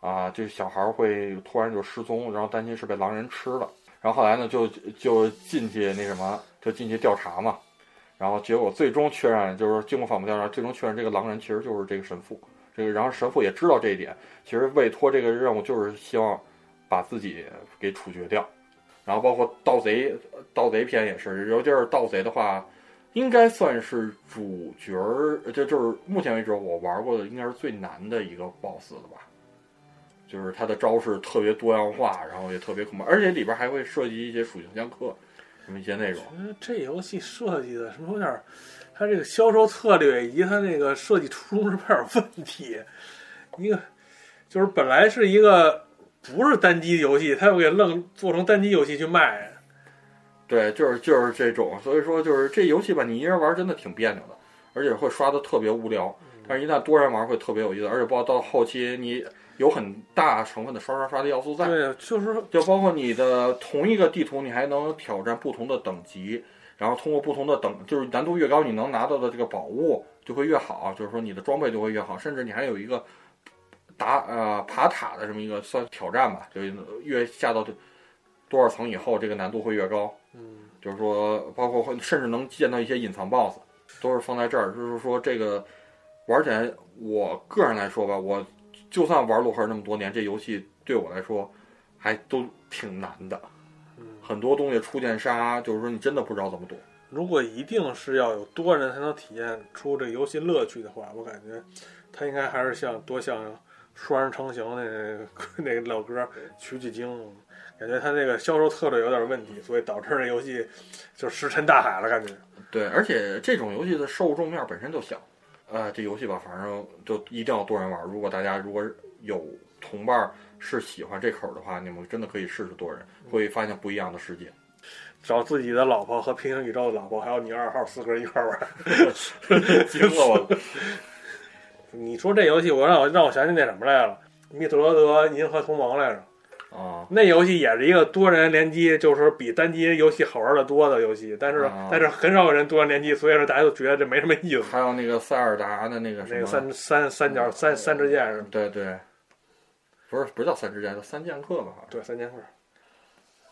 [0.00, 3.70] 啊，这小孩会突然就失踪，然后担心是被狼人吃了。
[4.00, 4.66] 然后后来呢，就
[4.98, 7.56] 就进去那什么，就进去调查嘛。
[8.20, 12.38] 然后结果最终确认，就是经过反复调查，最终确认这个狼人其实就是这个神父。
[12.76, 14.14] 这个然后神父也知道这一点，
[14.44, 16.38] 其实委托这个任务就是希望
[16.86, 17.46] 把自己
[17.78, 18.46] 给处决掉。
[19.06, 20.14] 然后包括盗贼，
[20.52, 22.62] 盗贼篇也是，尤其是盗贼的话，
[23.14, 29.26] 应该算是主角儿，就就是目前为止我玩过的应该是最难的一个 BOSS 了吧。
[30.28, 35.12] 就是他的招式特别多样化，然后也特别恐怖，而且里边还会涉及一些属性相克，
[35.70, 36.20] 这么一些内容。
[36.60, 38.42] 这游戏设计的什么有点儿，
[38.92, 42.76] 它这个销售策略以及它那个设计初衷是不是有点问题？
[43.58, 43.78] 一个
[44.48, 45.84] 就是本来是一个
[46.20, 49.48] 不是单机游戏，它又给愣做成单机游戏去卖。
[50.48, 54.36] 对，就是就是这种，所以说就是这游戏吧，你一人玩真的挺别扭的，
[54.74, 56.12] 而且会刷的特别无聊。
[56.48, 59.24] 但是，一旦多人玩会特别有意思，而且包括到后期你
[59.60, 61.66] 有很大成分的刷刷刷的要素在。
[61.66, 66.42] 对，就是就包括你的同一个地图，你还能挑战不同的等级，
[66.78, 73.04] 然后通过不同的等，就是难度越高，你能拿到的这个宝物就会越好，就是说你的装备就会越好，甚至你还有一个
[73.98, 76.62] 打呃爬塔的这么一个算挑战吧，就
[77.02, 77.62] 越下到
[78.48, 80.10] 多少层以后，这个难度会越高。
[80.32, 80.40] 嗯，
[80.80, 83.58] 就是说，包括会甚至能见到一些隐藏 BOSS，
[84.00, 84.72] 都是放在这儿。
[84.72, 85.62] 就是说，这个
[86.28, 88.42] 玩起来，我个人来说吧，我
[88.90, 91.50] 就算玩洛克人那么多年，这游戏对我来说
[91.96, 93.40] 还都挺难的。
[93.98, 96.76] 嗯，很多东西初见杀，就是说你真的不知道怎么躲。
[97.08, 101.62] 如果一定是要有多人才能体验出这游戏乐趣的话，我感觉
[102.12, 103.54] 它应该还是像多像
[103.94, 105.26] 双人成行那个
[105.56, 106.28] 那个老歌
[106.58, 107.32] 取取经。
[107.78, 110.66] 感觉他那个销售策略有点问题，所以导致这游戏
[111.16, 112.10] 就石沉大海了。
[112.10, 112.34] 感觉
[112.70, 115.18] 对，而且这种游戏的受众面本身就小，
[115.72, 118.02] 呃，这游戏吧，反正就一定要多人玩。
[118.02, 118.84] 如果大家如果
[119.22, 119.44] 有
[119.80, 123.00] 同伴是喜欢这口的话，你们真的可以试试多人，
[123.30, 124.52] 会发现不一样的世界。
[125.22, 128.58] 找自己的老婆和平行宇宙的老婆，还有你二号四个人一块玩，
[129.88, 130.48] 惊了我！
[131.92, 134.18] 你说这游戏，我让我让我想起那什么来了，
[134.56, 136.24] 《密特罗德银河同盟》来着。
[136.70, 144.62] 啊，那游戏也是一个多人联机，就是比单机游戏好玩的多的游戏，但是、啊但是很少有人多人联机，所以说大家都觉得这没什么意思。
[144.62, 148.46] 还有那个塞尔达的那个什么那个三三三角三三支箭是吗？
[148.52, 148.96] 对对，
[150.08, 151.72] 不是不是叫三支箭，叫三剑客吧？
[151.74, 151.90] 好像。
[151.90, 152.36] 对，三剑客。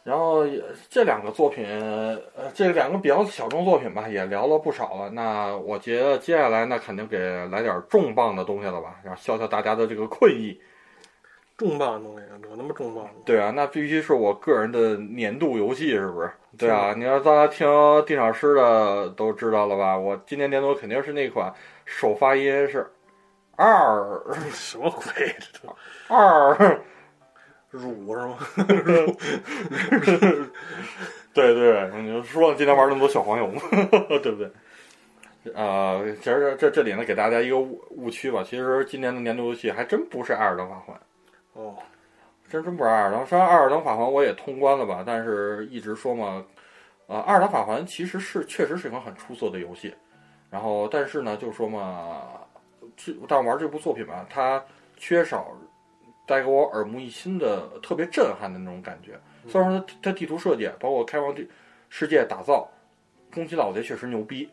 [0.04, 0.46] 然后
[0.88, 1.66] 这两个作品，
[2.36, 5.10] 呃，这两个比较小众作品吧，也聊了不少了。
[5.10, 10.58] 那我觉得接下来那肯定给来点重磅的东西了吧，然后消消大家的这个困意。
[11.58, 13.10] 重磅的东西有那么重磅吗？
[13.26, 16.30] 对啊，那必须是我个人的年度游戏，是不是？
[16.56, 17.66] 对啊，你要大家听
[18.06, 19.98] 地场师的都知道了吧？
[19.98, 21.52] 我今年年度肯定是那款
[21.84, 22.86] 首发音是
[23.56, 25.34] 二什么鬼？
[25.40, 25.74] 这都
[26.06, 26.80] 二，
[27.70, 28.38] 乳是吗？
[31.34, 33.60] 对对，你就说今天玩那么多小黄油嘛，
[34.22, 34.50] 对不对？
[35.54, 38.44] 呃，其实这这这里呢，给大家一个误误区吧。
[38.44, 40.96] 其实今年的年度游戏还真不是《艾尔登法环》。
[41.54, 41.76] 哦，
[42.48, 46.44] 真真不是《艾尔登》，虽然《艾尔登法环》我也通关了吧，但是一直说嘛，
[47.06, 49.94] 呃，《艾尔登法环》其实是确实是一款很出色的游戏，
[50.50, 52.22] 然后但是呢，就说嘛，
[52.96, 54.64] 这但玩这部作品吧，它
[54.96, 55.48] 缺少
[56.26, 59.18] 带给我耳目一新的特别震撼的那种感觉。
[59.48, 61.48] 虽然说它它地图设计，包括开放地
[61.88, 62.68] 世界打造，
[63.32, 64.48] 宫崎老贼确实牛逼，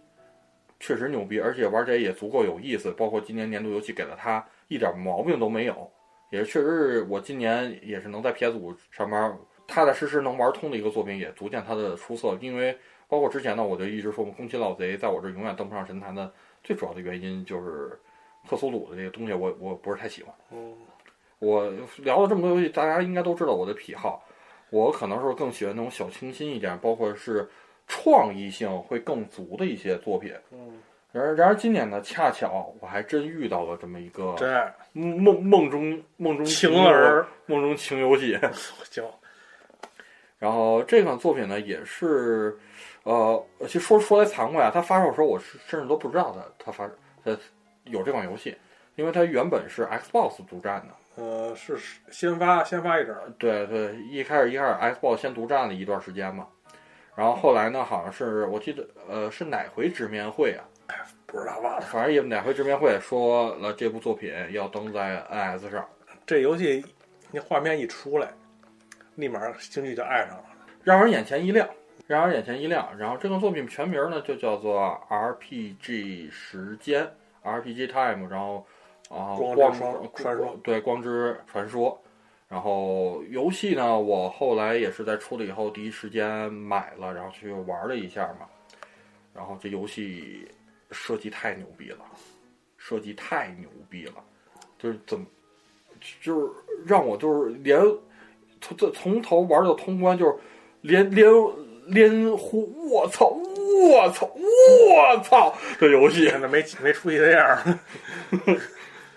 [0.80, 2.92] 确实牛逼，而且玩起来也足够有意思。
[2.92, 5.92] 包括今年年度游戏给了它一点毛病都没有。
[6.36, 12.38] 也确实是我今年也是能在 PS 五上面踏踏实实能玩通的一个作品，也足见它的出色。
[12.42, 12.78] 因为
[13.08, 16.32] 包括之前呢，我就一直说嘛，宫崎老贼在我这永远登不上神坛的
[16.64, 18.00] 最主要的原因就是
[18.48, 20.34] 克苏鲁的这个东西我，我不是太喜欢。
[20.52, 20.76] 嗯，
[21.40, 24.24] 我聊了这么多游戏，大家应该都知道我的癖好，
[24.70, 27.48] 我可能是更喜欢那种小清新一点，包括是
[27.88, 30.34] 创意性会更足的一些作品。
[30.52, 30.78] 嗯，
[31.16, 38.38] 然而，然而今年呢，恰巧我还真遇到了这么一个真爱梦梦中梦中情人儿，梦中情游戏。
[38.92, 39.02] 行，
[40.38, 42.58] 然后这款作品呢，也是，
[43.04, 46.84] 呃，其实说说来惭愧啊，它发售的时候我是甚至都不知道它它发
[47.24, 47.38] 呃
[47.86, 48.54] 有这款游戏，
[48.96, 51.24] 因为它原本是 Xbox 独占的。
[51.24, 51.78] 呃，是
[52.12, 56.46] 先发先发一阵儿，对对，一开始一开始 Xbox 先独占了一段时间嘛，
[57.16, 60.68] 然后后来呢，好像是我记得呃是哪回直面会啊，
[61.26, 61.82] 不知道忘了。
[61.82, 65.88] 反正也哪回直面会说了这部作品要登在 NS 上。
[66.26, 66.84] 这游戏
[67.32, 68.32] 那画面一出来，
[69.16, 70.44] 立马兴趣就爱上了。
[70.84, 71.68] 让人眼前一亮，
[72.08, 72.88] 让人眼前一亮。
[72.98, 77.08] 然后这个作品全名呢就叫做 RPG 时间
[77.44, 78.66] RPG Time，然后
[79.10, 79.80] 啊光光之
[80.16, 82.00] 传说对光之传说。
[82.48, 88.48] 然后游戏呢，我后来也是在出了以后第一时间买了，然后去玩了一下嘛。
[89.34, 90.48] 然后这游戏
[90.92, 92.00] 设计太牛逼了，
[92.78, 94.16] 设计太牛逼了，
[94.78, 95.26] 就是怎么，
[96.22, 96.52] 就是
[96.86, 97.80] 让我就是连
[98.62, 100.36] 从从从头玩到通关，就是
[100.82, 101.28] 连连
[101.88, 107.80] 连呼我操我操我操这游戏，那没没出息的样儿。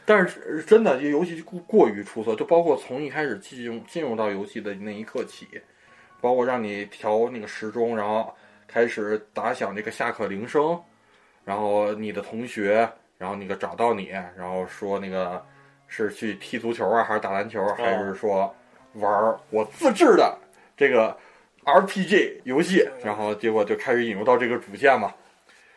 [0.05, 5.47] 但是真的，这游戏过过于出色，就包括从一开始进入进入到游戏的那一刻起，
[6.19, 8.35] 包括让你调那个时钟，然后
[8.67, 10.81] 开始打响这个下课铃声，
[11.49, 12.87] 然后你的同学，
[13.17, 15.43] 然后那个找到你，然后说那个
[15.87, 18.55] 是去踢足球啊，还是打篮球，还是说
[18.97, 20.37] 玩我自制的
[20.77, 21.17] 这个
[21.65, 25.11] RPG 游戏，然后结果就开始引入到这个主线嘛。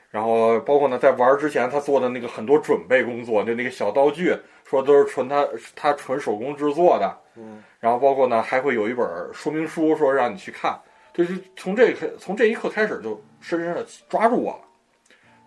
[0.09, 7.17] 然后包括呢，在玩之前他做的那个很多准备工作，就那个小道具，说都是纯他他纯手工制作的。
[7.37, 10.77] 嗯，然后包括呢，还会有一本说明书，说让你去看。
[11.13, 14.59] 就是从这个从这一刻开始，就深深的抓住我了，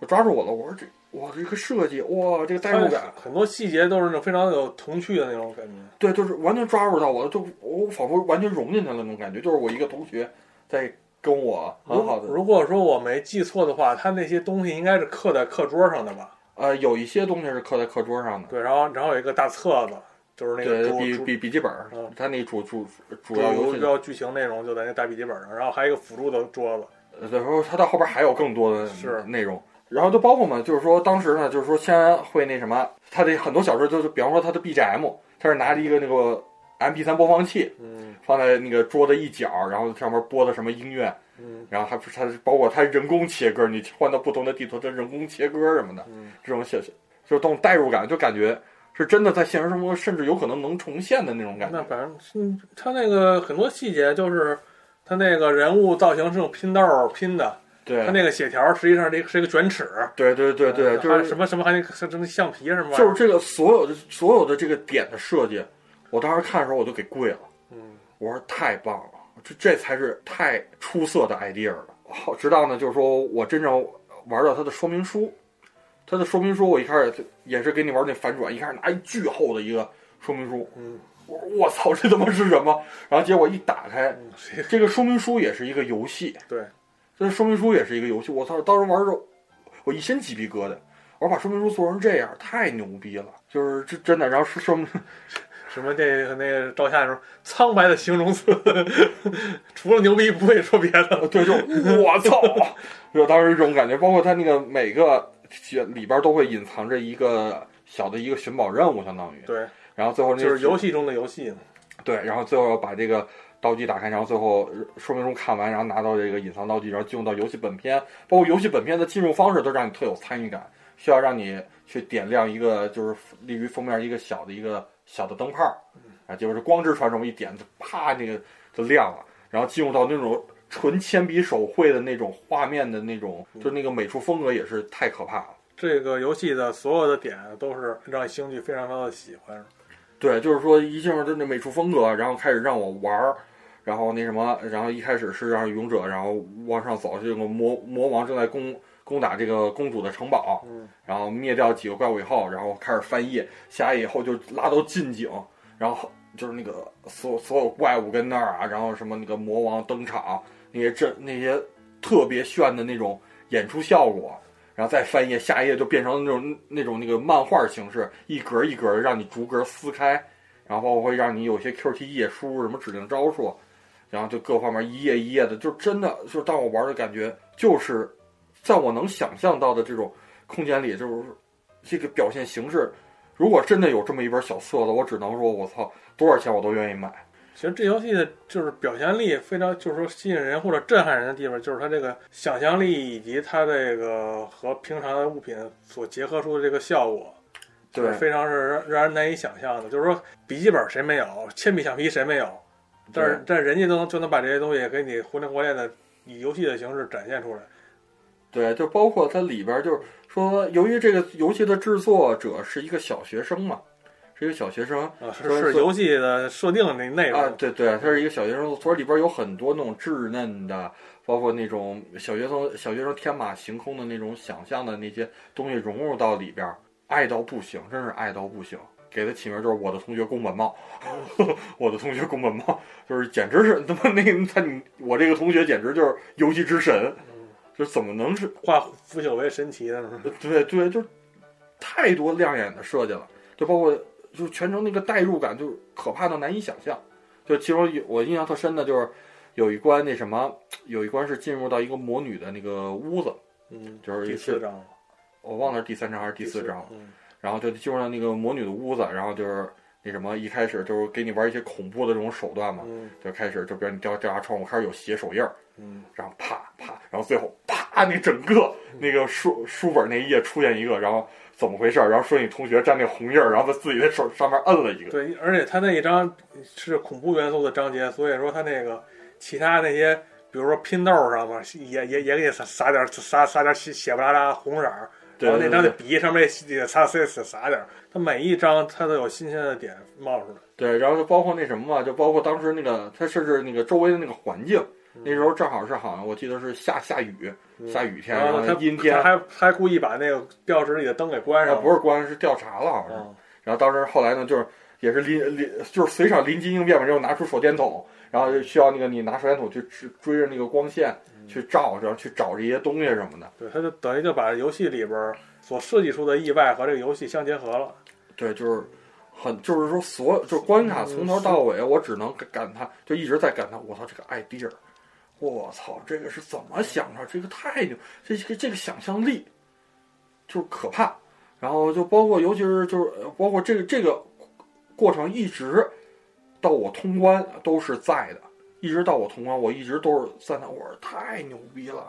[0.05, 0.53] 就抓住我了。
[0.53, 0.87] 我说这
[1.19, 5.73] 哇，这个设计哇，这个代入感，很多细节都是那种非常有童趣的那种感觉。
[5.99, 9.41] 对，就是完全抓住到我，就我仿佛完全融进去了那种感觉。
[9.41, 10.29] 就是我一个同学
[10.69, 10.93] 在
[11.23, 16.37] 跟我很好的，如果说我没记错的话，他那些东西应该是刻在课桌上的吧？
[16.57, 18.49] 呃，有一些东西是刻在课桌上的。
[18.49, 19.95] 对，然后然后有一个大册子，
[20.37, 22.85] 就是那个笔主笔笔记本，嗯它那主主
[23.23, 26.85] 主主要游戏要剧情内容就在那大笔记本上，然后还有一个辅助的桌子。
[27.21, 36.43] 呃，对，说它到后边还有更多的是内容，然后就包括嘛，就是说当时呢，就是说先会那什么，他的很多小事就是，比方说他的 BGM，他是拿着一个那个
[36.80, 46.93] MP3 播放器嗯放在那个桌子一角，然后上面播的什么音乐，嗯然后还不是它包括他人工切歌，你换到不同的地图，它人工切歌什么的，嗯，这种小就是
[47.28, 48.59] 这种代入感，就感觉
[48.93, 51.78] 是真的在现实生活甚至有可能能重现的那种感觉。
[51.78, 54.59] 那反正嗯，他那个很多细节就是
[55.05, 58.05] 他那个人物造型是用拼豆儿拼的，对。
[58.05, 59.89] 他，那个血条实际上这是一个卷尺。
[60.16, 65.64] 对对对对，就是什么什么还那个什么橡皮什么就是这个所有的所有的这个点的设计，
[66.11, 67.39] 我当时看的时候我都给跪了，
[67.70, 67.78] 嗯。
[68.18, 69.11] 我说太棒了，
[69.43, 71.87] 这这才是太出色的 idea 了。
[72.09, 73.87] 好，直到呢，就是说我真正
[74.26, 75.32] 玩到它的说明书，
[76.07, 77.12] 它的说明书我一开始
[77.45, 80.99] 也是给你玩那反转，一开始拿一巨厚的一个说明书，嗯。
[81.26, 82.82] 我说我操，这他妈是什么？
[83.09, 84.14] 然后结果一打开，
[84.68, 86.62] 这个说明书也是一个游戏，对，
[87.19, 88.33] 这说明书也是一个游戏。
[88.33, 89.27] 我操，当时玩的时候，
[89.85, 90.77] 我一身鸡皮疙瘩。
[91.21, 94.29] 我说把说明书做成这样，太牛逼了，就是这真的。
[94.29, 94.87] 然后说说明
[95.73, 98.53] 什么这个那个照相的时候苍白的形容词，
[99.75, 101.27] 除了牛逼不会说别的。
[101.29, 101.53] 对，就
[102.03, 102.43] 我操，
[103.15, 103.97] 就当时这种感觉。
[103.97, 105.33] 包括它那个每个
[105.95, 109.41] 里边都会隐藏着一个小的一个寻宝任务，相当于。
[109.47, 111.57] 对，然后最后那就是游戏中的游戏嘛。
[112.03, 113.27] 对，然后最后把这个
[113.65, 117.99] 道具打开，然后最后说明书看完，然后拿到这个隐藏道具，然后进入到游戏本片，
[118.29, 125.62] 包括游戏本片的进入方式都让你特有参与感，需要让你去点亮一个就是立于封面一个小的一个小的灯泡，
[126.27, 128.39] 啊，结果是光之传送一点，就啪那个
[128.75, 135.49] 就亮了，然后进入到那种纯铅笔手绘的那种画面的那种，就那个美术风格也是太可怕了。
[135.75, 139.65] 这个游戏的所有的点都是让星际非常非常的喜欢。
[140.21, 143.37] 对，就是说一进入它那美术风格，然后开始让我玩儿，
[143.85, 148.74] 然后那什么，然后一开始是让勇者，然后往上走，这个魔魔王正在攻
[149.05, 155.30] 攻打这个公主的城堡，嗯，然后灭掉几个怪物以后，然后开始翻页，下页以后就拉到近景，
[155.78, 161.61] 然后就是那个所所有怪物跟那儿啊，然后什么那个魔王登场，那些阵那些
[162.01, 163.20] 特别炫的那种
[163.51, 164.35] 演出效果。
[164.76, 170.14] 然后再翻页，下一页就变成那种那种那个漫画形式，一格一格的让你逐格撕开，
[170.66, 173.57] 然后包括会让你有些 QTE 输入什么指令招数，
[174.15, 178.09] 然后就各方面一页一页的，就真的就是当我玩的感觉，就是
[178.62, 180.11] 在我能想象到的这种
[180.47, 181.25] 空间里，就是
[181.83, 182.93] 这个表现形式。
[183.35, 187.12] 如果真的有这么一本小册子，我只能说我操，多少钱我都愿意买。
[187.57, 197.33] 其实这游戏的就是表现力非常，就是说吸引人或者震撼人的地方，就是它这个想象力以及它这个和平常的物品所结合出的这个效果，
[197.93, 199.89] 对非常是让让人难以想象的。
[199.89, 202.49] 就是说笔记本谁没有，铅笔橡皮谁没有，
[203.13, 205.91] 但是但是人家都能就能把这些东西给你活灵活现的
[206.25, 207.61] 以游戏的形式展现出来。
[208.51, 213.81] 对，就包括它里边就是说，由于这个游戏的制作者是一个小学生嘛，
[214.35, 220.91] 是一个小学生啊，是是游戏的设定那内容啊，对对，他是一个小学生，所以里边有很多那种稚嫩的，
[221.27, 226.73] 包括那种小学生小学生天马行空的那种想象的那些东西融入到里边，
[227.09, 228.79] 爱到不行，真是爱到不行。
[229.15, 230.77] 给他起名就是我的同学宫本茂，
[231.79, 237.15] 我的同学宫本茂，就是简直是他妈那个他你我这个同学简直就是游戏之神，
[237.79, 240.21] 就怎么能是化腐朽为神奇的呢？
[240.41, 241.01] 对对，就
[241.79, 243.25] 太多亮眼的设计了，
[243.57, 243.97] 就包括
[244.33, 247.01] 就全程那个代入感，就可怕到难以想象。
[247.47, 249.09] 就其中有我印象特深的就是
[249.55, 250.53] 有一关那什么，
[250.87, 253.33] 有一关是进入到一个魔女的那个屋子，
[253.71, 254.85] 嗯，就是第四章，
[255.41, 256.85] 我忘了是第三章还是第四章。
[256.91, 257.12] 嗯
[257.45, 259.69] 然后就进入到那个魔女的屋子，然后就是
[260.03, 272.09] 那什么，一开始就是给你玩一些恐怖的这种手段嘛，嗯就开始就比如你掉掉下窗户，开始有血手印儿，嗯，然后啪啪，然后最后啪，那整个那个书书本那一页出现一个，然后怎么回事儿？
[272.09, 276.35] 然后说你同学沾那红印儿，然后在自己的手上面摁了一个，对，而且他那一章
[276.65, 279.05] 是恐怖元素的章节，所以说他那个
[279.39, 280.15] 其他那些，
[280.51, 285.11] 比如说拼豆上嘛也也也给你撒撒点撒撒点血血不拉拉红色儿。
[285.39, 290.57] 对然后那张的对笔上面也擦擦擦撒点儿，它每一张它都有新鲜的点冒出来。
[290.76, 294.85] 对，然后就包括那什么嘛，就包括当时那个，它甚至那个周围的那个环境，
[295.22, 297.53] 那时候正好是好像我记得是下下雨，
[297.87, 301.80] 下雨天，然然后他阴天，还还故意把那个标识里的灯给关上。
[301.80, 303.24] 不是关是调查了，好像是。
[303.24, 304.66] 嗯，然后当时后来呢，就是
[304.99, 311.14] 也是临临就是随场临机应变嘛，就拿出手电筒，然后就需要那个你拿手电筒去追追着那个光线
[311.49, 313.51] 去照，然后去找这些东西什么的。
[313.59, 317.95] 对，他就等于就把游戏里边儿所设计出的意外和这个游戏相结合了。
[318.37, 318.83] 对，就是
[319.33, 324.71] 很就是说所有就是关卡从头到尾，我只能感感叹，就一直在感叹，我操这个 idea，
[325.39, 327.27] 我操这个是怎么想出来？
[327.27, 329.47] 这个太牛，这这个这个想象力
[330.49, 331.15] 就是可怕。
[331.61, 334.23] 然后就包括尤其是就是呃包括这个这个
[334.97, 335.89] 过程一直
[336.61, 338.41] 到我通关都是在的，
[338.85, 342.07] 一直到我通关，我一直都是赞叹，我说太牛逼了。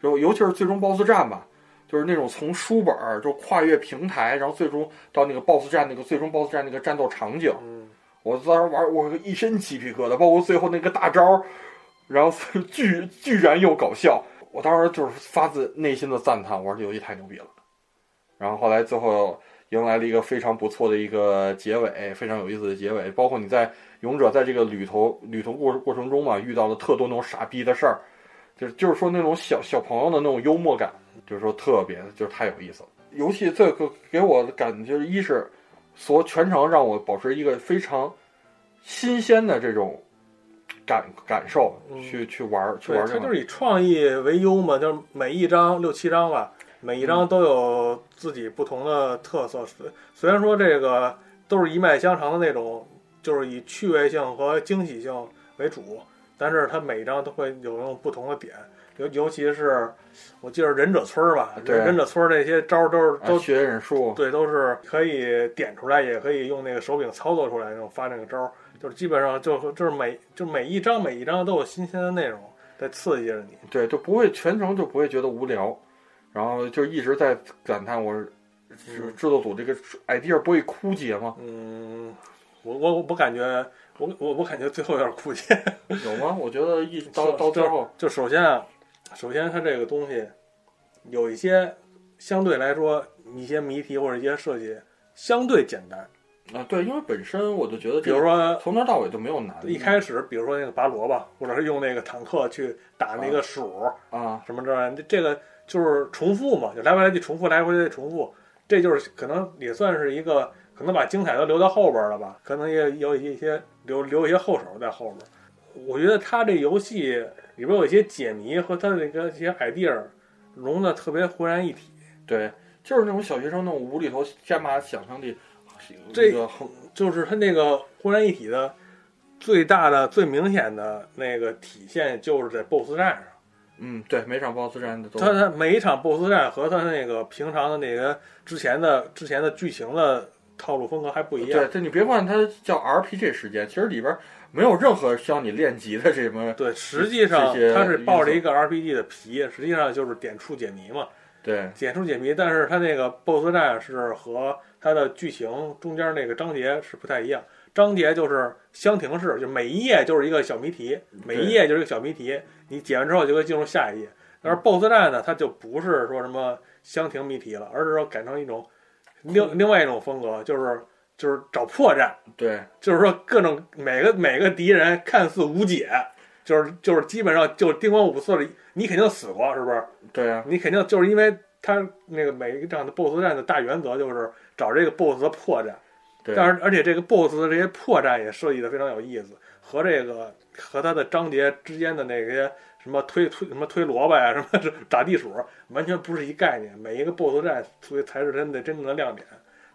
[0.00, 1.46] 然后尤其是最终 BOSS 战吧，
[1.86, 7.88] 就是那种从书本儿就跨越平台，然后最终到那个 BOSS 战那个最终 BOSS 战那个战斗场景，嗯，
[8.24, 11.42] 我当时玩我一身鸡皮疙瘩，包括最后那个大招儿，
[12.08, 12.36] 然后
[12.72, 17.46] 巨居然又搞笑，我当时就是发自内心的赞叹，我说这游戏太牛逼了。
[18.38, 19.40] 然后后来最后
[19.72, 23.70] 迎来了一个非常不错的一个结尾，非常有意思的结尾，包括你在
[24.00, 27.98] 勇者在这个旅途旅途过过程中嘛，遇到了特多那种傻逼的事儿，
[28.56, 30.92] 就是就是说那种小小朋友的那种幽默感，
[31.26, 32.88] 就是说特别就是太有意思了。
[33.12, 35.50] 游戏这个给我的感觉，一是
[35.94, 38.12] 所全程让我保持一个非常
[38.82, 39.98] 新鲜的这种
[40.84, 49.66] 感感受，嗯去去玩儿去，玩儿这就是以创意为优嘛，就是每一张六七张吧，每一张都有自己不同的特色。
[49.66, 51.18] 虽虽然说这个
[51.48, 52.86] 都是一脉相承的那种，
[53.20, 55.12] 就是以趣味性和惊喜性
[55.56, 55.98] 为主，
[56.38, 58.54] 但是它每一章都会有那种不同的点。
[58.98, 59.90] 尤尤其是
[60.40, 72.38] 我记得忍者村儿吧，对忍者村儿那些招儿都是都啊血忍术，对，都是可以点出来，也可以用那个手柄操作出来那种发那个招儿，就是基本上就就是每就每一章每一章都有新鲜的内容
[72.78, 73.58] 在刺激着你。
[73.68, 75.76] 对，就不会全程就不会觉得无聊，
[76.32, 79.74] 然后就一直在感叹我是制作组这个
[80.06, 81.36] idea 不会枯竭吗？
[81.40, 82.14] 嗯，
[82.62, 83.42] 我我我感觉
[83.98, 85.42] 我我我感觉最后有点枯竭。
[85.88, 86.34] 有吗？
[86.38, 88.66] 我觉得一到到最后，就首先啊，
[89.14, 90.26] 首先它这个东西
[91.10, 91.74] 有一些
[92.18, 93.04] 相对来说
[93.36, 94.74] 一些谜题或者一些设计
[95.14, 96.00] 相对简单，
[96.54, 103.84] 啊，对，因为本身我就觉得比这个如说从头到尾就没有难，一开始，比如说那个拔萝卜，或者是用那个坦克去打那个鼠。
[104.08, 108.34] 啊，什么这玩意儿，这个就是重复嘛，就来回来去重复，来回来去重复，
[108.68, 115.86] 这就是可能也算是一个，可能把精彩都留到后边了吧，可能也有一些留留一些后手在后边。
[115.86, 117.16] 我觉得他这游戏
[117.56, 120.02] 里边有一些解谜和他那个一些 idea
[120.54, 121.90] 融的特别浑然一体。
[122.26, 122.50] 对，
[122.84, 125.36] 就是那种小学生那种无厘头加码想象力，
[126.12, 128.74] 这个很就是他那个浑然一体的
[129.40, 133.24] 最大的、最明显的那个体现，就是在 BOSS 战上。
[133.84, 141.68] 嗯，对，每场 BOSS 战的都他他每一场 BOSS 战和他那个平常的那个之前的之前的剧情的套路风格还不一样对，。
[141.72, 144.16] 这你别管它叫 RPG 时间，其实里边
[144.52, 151.08] 没有任何需要你练级的这什么， 对，实际上它是抱着一个 RPG 的皮，实际上就是点触解谜嘛，
[151.42, 152.32] 对点触解谜。
[152.32, 157.42] 但是它那个 BOSS 战是和它的剧情中间那个章节是不太一样，
[157.74, 162.38] 章节就是箱庭式，就每一页就是一个小谜题，每一页就是一个小谜题，
[162.72, 164.08] 你解完之后就会进入下一页。
[164.40, 168.66] 但是 BOSS 战呢，它就不是说什么箱庭谜题了，而是说改成一种
[169.20, 170.82] 另另外一种风格，就是
[171.16, 175.88] 就是找破绽，对，就是说各种每个每个敌人看似无解，
[176.44, 179.84] 就是就是基本上就是叮咣五四的，你肯定死过，是不是？
[180.12, 185.74] 对啊，你肯定就是因为他那个每一场的 BOSS 战的大原则就是找这个 BOSS 的破绽，对，
[186.24, 192.50] 但是而且这个 BOSS 的这些破绽也设计的非常有意思，和这个和它的章节之间的那些
[192.82, 195.34] 什么推推什么推萝卜呀，什么打地鼠，
[195.68, 196.76] 完全不是一概念。
[196.78, 199.26] 每一个 BOSS 战所以才是真的真正的亮点，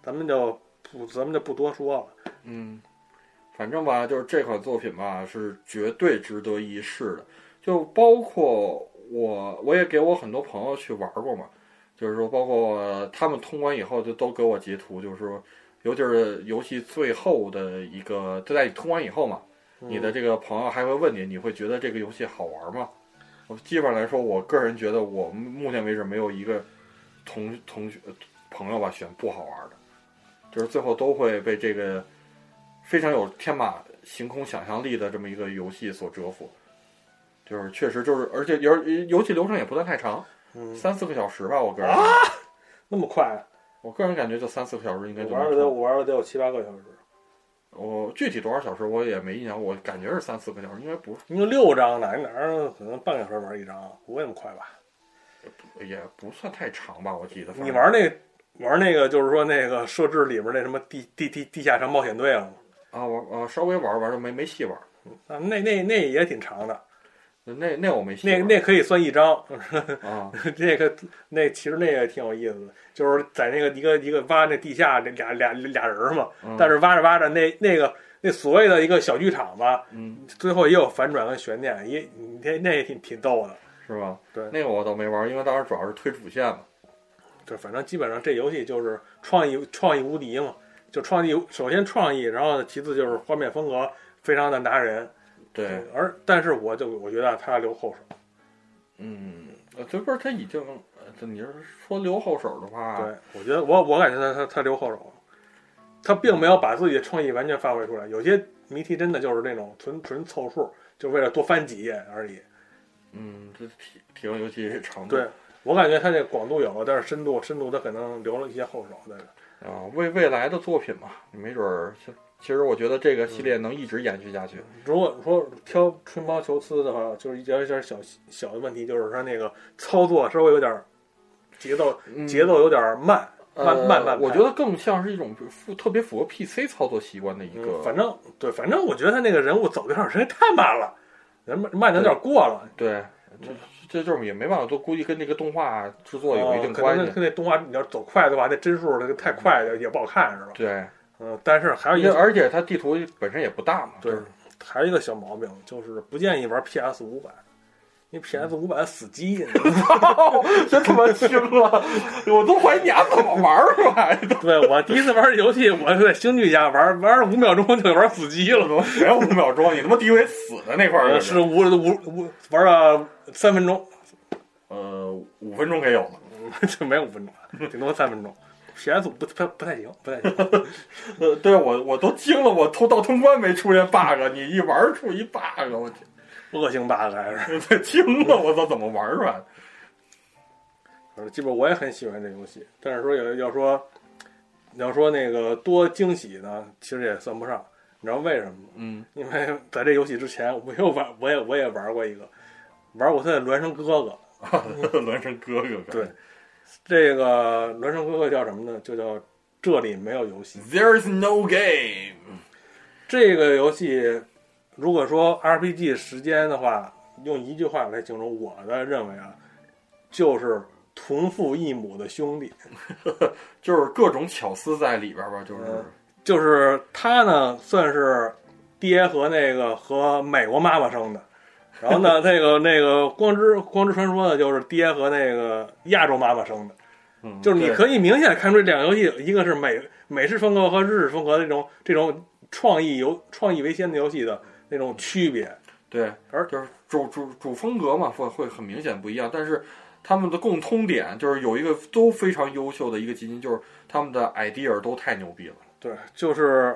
[0.01, 0.59] 咱们就
[0.91, 2.31] 不咱们就不多说了。
[2.43, 2.81] 嗯，
[3.57, 7.25] 反正吧，就是这款作品吧，是绝对值得一试的。
[7.61, 11.49] 就包括我，我也给我很多朋友去玩过嘛，
[11.97, 15.43] 就是说，包括他们通关以后就都给我截图，就是说，
[15.87, 19.41] 尤其是游戏最后的一个，就在你通关以后嘛，
[19.79, 22.89] 你的这个朋友还会问你，你会觉得这个游戏好玩吗？
[23.47, 26.61] 我基本上来说，我个人觉得，我目前为止没有一个
[27.23, 27.97] 同同学
[28.51, 29.75] 朋友吧选不好玩的，
[30.51, 32.05] 就是最后都会被这个
[32.83, 36.51] 非常有天马行空想象力的这么一个游戏所折服。
[37.45, 42.03] 就是确实就是，而且游游戏流程也不算太长，嗯，三四个小时吧，我个人啊，
[42.89, 43.41] 那么快？
[43.87, 46.83] 我个人感觉就三四个小时应该就玩了得我玩了得有七八个小时。
[47.69, 54.67] 我具体多少小时我也没印象，我感觉是三四个小时，应该不是，因为六张哪儿可能半个小时玩一张，不会那么快吧？
[55.79, 57.53] 也不算太长吧，我记得。
[57.53, 58.11] 你玩那
[58.65, 62.53] 玩那个就是说那个设置里边那什么地地地地下城冒险队了吗？
[62.91, 64.77] 啊，我呃稍微玩玩就没没细玩。
[65.27, 66.77] 啊，那那那也挺长的。
[67.55, 69.33] 那那我没细那那可以算一张
[70.03, 70.93] 啊， 这个
[71.29, 76.27] 那其实那个挺有意思的，就是在那个一个一个挖那地下那俩俩俩人嘛，
[76.57, 82.07] 但是挖着挖着那那个那所谓的一个小剧场吧，嗯，最后也有反转和悬念，也
[82.41, 83.55] 那那也挺挺逗的，
[83.87, 84.17] 是吧？
[84.33, 86.59] 对，那个我倒没玩，因为当时主要是推主线嘛。
[87.45, 90.53] 对，反正基本上这游戏就是创意创意无敌嘛，
[90.91, 93.89] 就创意首先创意，然后其次就是画面风格
[94.21, 95.09] 非常的拿人。
[95.57, 98.15] 对，而但是我就我觉得他留后手，
[98.99, 99.47] 嗯，
[99.89, 100.63] 这不是他已经，
[101.21, 101.47] 你是
[101.87, 105.11] 说留后手的话，对我觉得我我感觉他他他留后手，
[106.03, 108.05] 他并没有把自己的创意完全发挥出来。
[108.05, 112.39] 有些谜题真的就是那种纯纯凑数，就为了多翻几页而已。
[113.13, 115.25] 嗯，这体体验游戏长度，对
[115.63, 119.67] 我感觉他这广度有了，但是深度深度他可能留了一些后手在这。
[119.67, 121.95] 啊，为未来的作品嘛，你没准儿。
[122.39, 124.57] 其实我觉得这个系列能一直延续下去。
[124.85, 127.97] 如果说挑吹毛求疵的话，就是有一点小
[128.29, 130.81] 小的问题，就是它那个操作稍微有点
[131.57, 134.19] 节奏，节奏有点慢，慢慢慢。
[134.21, 137.81] 我觉得更像是一种符特别符合 PC 操作习惯的一个。
[137.81, 140.93] 反正对，反正我觉得他那个人物走的有点时间太慢了，
[141.43, 142.69] 人慢的有点过了。
[142.77, 143.03] 对，
[143.41, 143.47] 这
[143.89, 147.11] 这就是也没办法，都估计跟那个动画制作有一定关系。
[147.11, 150.51] 跟那动画你要走快的话，那帧数那个太快也不好看，是吧？
[150.53, 150.85] 对。
[151.19, 153.93] 嗯，但是还有一个，而且它地图本身也不大嘛。
[154.01, 154.13] 对，
[154.63, 157.33] 还有一个小毛病，就是不建议玩 PS 五版，
[158.11, 159.43] 因为 PS 五版死机。
[159.45, 161.83] 操， 真他妈轻了！
[162.27, 164.35] 我都怀疑你俩怎么玩出来的。
[164.35, 169.73] 对我第一次玩游戏，我是在星剧家玩，玩五秒钟就玩死机了，都谁五秒钟？
[169.75, 173.83] 你他妈第一回死的那块儿是五五五玩了三分钟，
[174.67, 176.11] 呃，五分钟给有了，
[176.67, 178.31] 就没五分钟，顶多三分钟。
[178.77, 180.35] PS 不不不太行，不太行。
[181.19, 186.07] 呃，对我我都惊了，我通到通关没出现 bug，你一玩出一 bug，我天，
[186.51, 189.45] 恶性 bug 还是太 惊了，我操，怎么玩出来的？
[191.15, 193.81] 呃，基本我也很喜欢这游戏，但是说有要说
[194.75, 197.65] 要说那个多惊喜呢，其实也算不上。
[197.99, 198.69] 你知道为什么吗？
[198.75, 202.29] 嗯，因为 在这游戏之前，我又玩，我也我也玩过一个，
[202.93, 204.19] 玩过他的孪生哥哥。
[204.39, 206.07] 孪生哥哥，对。
[206.85, 208.79] 这个孪生哥哥叫什么呢？
[208.83, 209.19] 就叫
[209.61, 210.59] 这里没有游戏。
[210.71, 212.15] There's no game。
[213.07, 214.21] 这个游戏，
[214.75, 216.93] 如果说 RPG 时间的话，
[217.23, 219.33] 用一句话来形容，我的认为啊，
[220.11, 220.61] 就是
[220.93, 222.51] 同父异母的兄弟，
[223.61, 225.85] 就是各种巧思在里边吧，就是
[226.23, 228.33] 就是他呢，算是
[228.79, 231.21] 爹和那个和美国妈妈生的。
[231.81, 236.75] 然后呢，那个那个光之光之传说呢，就是爹和那个亚洲妈妈生的，
[237.23, 245.55] 嗯，就是你可以明显看出这两个游戏，一个是美美式风格和日式风格的这种这种创意游创意为先的游戏的那种区别。
[245.89, 249.29] 对，而就是主主主风格嘛，会会很明显不一样。
[249.31, 249.63] 但是
[250.03, 255.55] 他们的共通点就是有一个都非常优秀的一个基因，就是他们的 idea 都太牛逼了。
[255.79, 256.75] 对，就是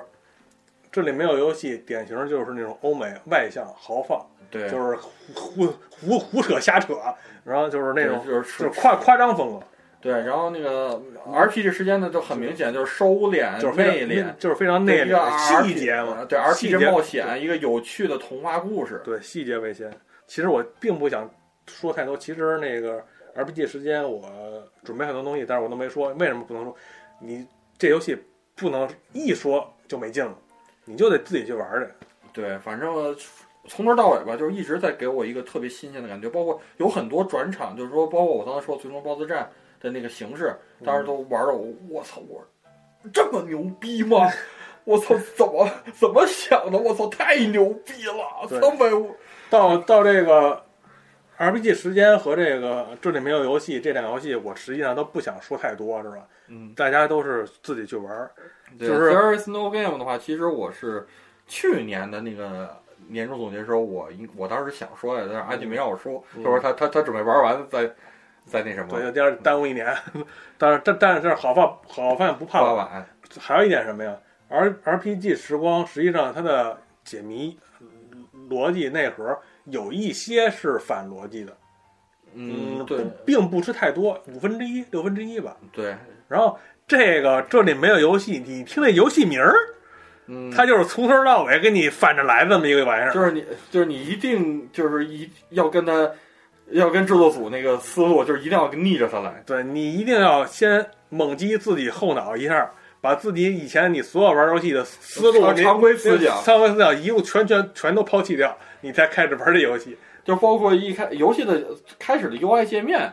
[0.90, 4.24] 这里没有游戏，典型就是那种欧美外向豪放。
[4.52, 4.96] 对，就是
[5.34, 6.94] 胡胡胡胡扯瞎扯，
[7.42, 9.66] 然后就是那种就是就是夸夸张风格，
[10.00, 19.00] 对，然后那个 RPG 时间呢，就很明显就是收敛、就是内敛，就是非常内敛，细节嘛，对 RPG 冒险，一个有趣的童话故事。
[19.02, 19.90] 对，细节为先。
[20.26, 21.28] 其实我并不想
[21.66, 22.16] 说太多。
[22.16, 23.02] 其实那个
[23.34, 24.22] RPG 时间我
[24.84, 26.12] 准备很多东西，但是我都没说。
[26.14, 26.76] 为什么不能说？
[27.18, 27.46] 你
[27.78, 28.16] 这游戏
[28.54, 30.36] 不能一说就没劲了，
[30.84, 31.86] 你就得自己去玩去。
[32.32, 33.16] 对，反正
[33.68, 36.28] 从头到尾吧，就是一直在给我一个特别新鲜的感觉。
[36.28, 39.50] 包括有很多转场，就是说，包括我刚才说最终 BOSS 战
[39.80, 40.54] 的那个形式，
[40.84, 42.44] 当时都玩的我，我操，我
[43.12, 44.28] 这么牛逼吗？
[44.84, 46.76] 我操，怎么怎么想的？
[46.76, 48.48] 我操，太牛逼了！
[48.48, 49.14] 对三百五，
[49.48, 50.60] 到到这个
[51.38, 56.26] RPG 时间和这个这里没有游戏这两个游戏，我实际上都不想说太多，是吧？
[56.48, 58.32] 嗯，大家都是自己去玩儿。
[58.76, 61.06] 对就是 There is no game 的话，其实我是
[61.46, 62.76] 去年的那个
[63.12, 67.88] 年终总结的时候，我应我当时想说来的，但是阿俊没让我说，嗯他说他他他准备玩完再
[68.46, 69.94] 再那什么耽误一年。
[70.58, 73.06] 但是但但是好饭好饭不怕晚。
[73.38, 74.16] 还有一点什么呀
[74.48, 77.88] ？R RPG 时光实际上它的解谜嗯
[78.50, 81.56] 逻辑内核有一些是反逻辑的，
[82.34, 85.56] 嗯，对并不是太多，五分之一、六分之一吧。
[85.72, 85.96] 对，
[86.28, 89.54] 然后这个这里没有游戏，你听那游戏名儿，
[90.32, 93.12] 嗯，它就是从头到尾跟你反着来这么一个玩意儿。
[93.12, 96.10] 就是你就是你一定就是一要跟他
[96.70, 99.42] 要跟制作组那个思路，就是一定要逆着他来。
[99.44, 102.70] 对你一定要先猛击自己后脑一下，
[103.02, 109.98] 把自己以前你所有玩游戏的思路、常常规思想常规思想一路全全全都抛弃掉，你才开始玩这游戏。
[110.24, 111.60] 就包括一开游戏的
[111.98, 113.12] 开始的 UI 界面，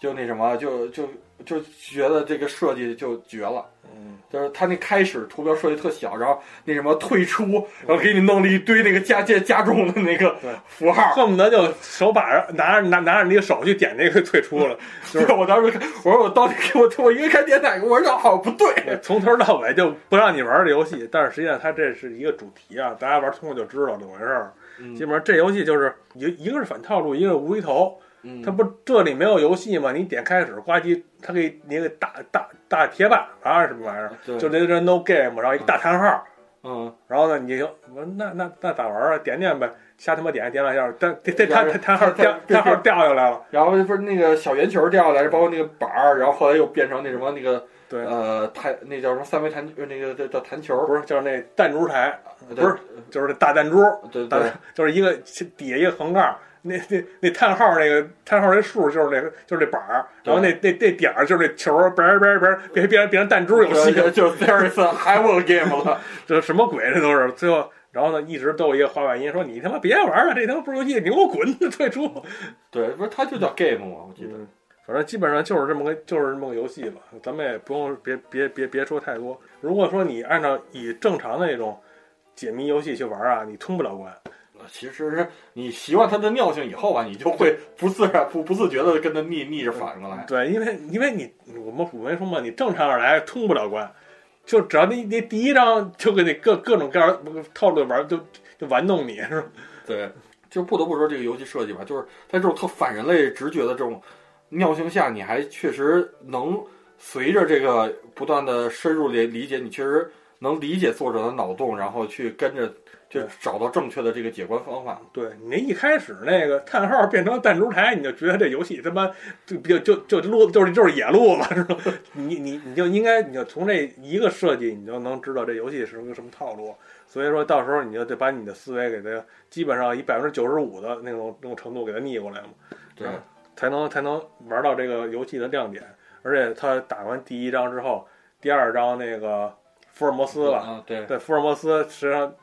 [0.00, 1.08] 就那什么，就就
[1.44, 3.64] 就觉得这个设计就绝了。
[3.96, 7.44] 嗯，就是它那开始图标设计特小，然后那什么退出，
[7.86, 10.34] 然后给你弄了一堆那个加加加重的那个
[10.66, 11.12] 符号。
[11.12, 14.76] 恨不得就手把着拿着拿拿着那个手去点那个退出了，
[15.12, 17.86] 就 是我当时看，我说我到底给我我应该开点哪个？
[17.86, 18.98] 我说这好像不对。
[19.00, 21.08] 从头到尾就不让你玩这游戏。
[21.12, 24.50] 但是实际上它这是一个主题啊，大家玩通了就知道怎么回事
[24.96, 27.96] 基本上这游戏就是一一个是反套路，一个是无厘头。
[28.24, 29.92] 嗯它不这里没有游戏吗？
[29.92, 36.24] 你点开始，呱唧，它给你一个大大大铁板啊什么玩意儿，对，就那个 no game，然后一个大叹号，
[36.62, 39.18] 嗯，然后呢你就我说那那那咋玩啊？
[39.18, 43.42] 点点呗，瞎他妈点点两下，但这这叹叹号掉叹号掉下来了。
[43.50, 52.18] 然后不是那个小圆球掉下来，包括那个板儿，然后后来又变成那什么那个对，呃弹那叫什么三维弹那个叫叫弹球，不是就是那弹珠台，
[52.56, 52.74] 不是
[53.10, 55.12] 就是那大弹珠，大对对就是一个
[55.56, 56.34] 底下一个横杠，
[56.66, 66.00] 那那那叹号那个叹号那数就是那个就是那板儿，然后那那那点儿就是那球儿，别别别别变变成弹珠游戏，就是 there is a h i v e game 了。
[66.26, 66.90] 这什么鬼？
[66.94, 72.10] 这都是最后，然后呢一直都有一个滑板音说你他妈别玩了，这他妈不是游戏，你给我滚，退出。
[72.70, 74.30] 对，不是它就叫 game 嘛，我记得。
[74.32, 74.48] 嗯，
[74.86, 79.38] 反正基本上就是这么个就是这么个游戏吧，咱们也不用别别别别说太多。
[79.60, 81.78] 如果说你按照以正常的那种
[82.34, 84.10] 解谜游戏去玩啊，你通不了关。
[84.70, 90.24] 其实你习惯它的尿性以后啊，你就会不自然、不不自觉的跟它逆逆着反过来。
[90.26, 91.32] 对，因为因为你
[91.64, 93.90] 我们我没说嘛，你正常而来通不了关，
[94.44, 97.18] 就只要你你第一章就给你各各种各样
[97.52, 98.18] 套路玩，就
[98.58, 99.46] 就玩弄你是吧？
[99.86, 100.10] 对，
[100.50, 104.00] 就不得不说这个游戏设计吧，就是在这种特反人类直觉的这种
[104.50, 106.62] 尿性下，你还确实能
[106.98, 112.72] 随着这个不断的深入理理解，你确实能理解作者的脑洞，然后去跟着
[113.14, 115.00] 就对找到正确的这个解关方法。
[115.12, 119.10] 对你那一开始那个叹号变成弹珠台，你就觉得这游戏他妈
[119.46, 121.76] 就就就就路就是就是野路子是吧？
[122.14, 126.74] 你你你就应该你就从这一个设计，你就能知道这游戏是个什么套路。
[127.06, 132.48] 所以说到时候你就得把你的思维给它基本上以百分之九十五的那种那种程度给它逆过来嘛，
[132.96, 133.22] 对，嗯
[133.54, 135.84] 才能才能玩到这个游戏的亮点。
[136.22, 138.08] 而且他打完第一章之后，
[138.40, 139.54] 第二章那个
[139.92, 142.34] 福尔摩斯吧，啊，对，对，福尔摩斯实际上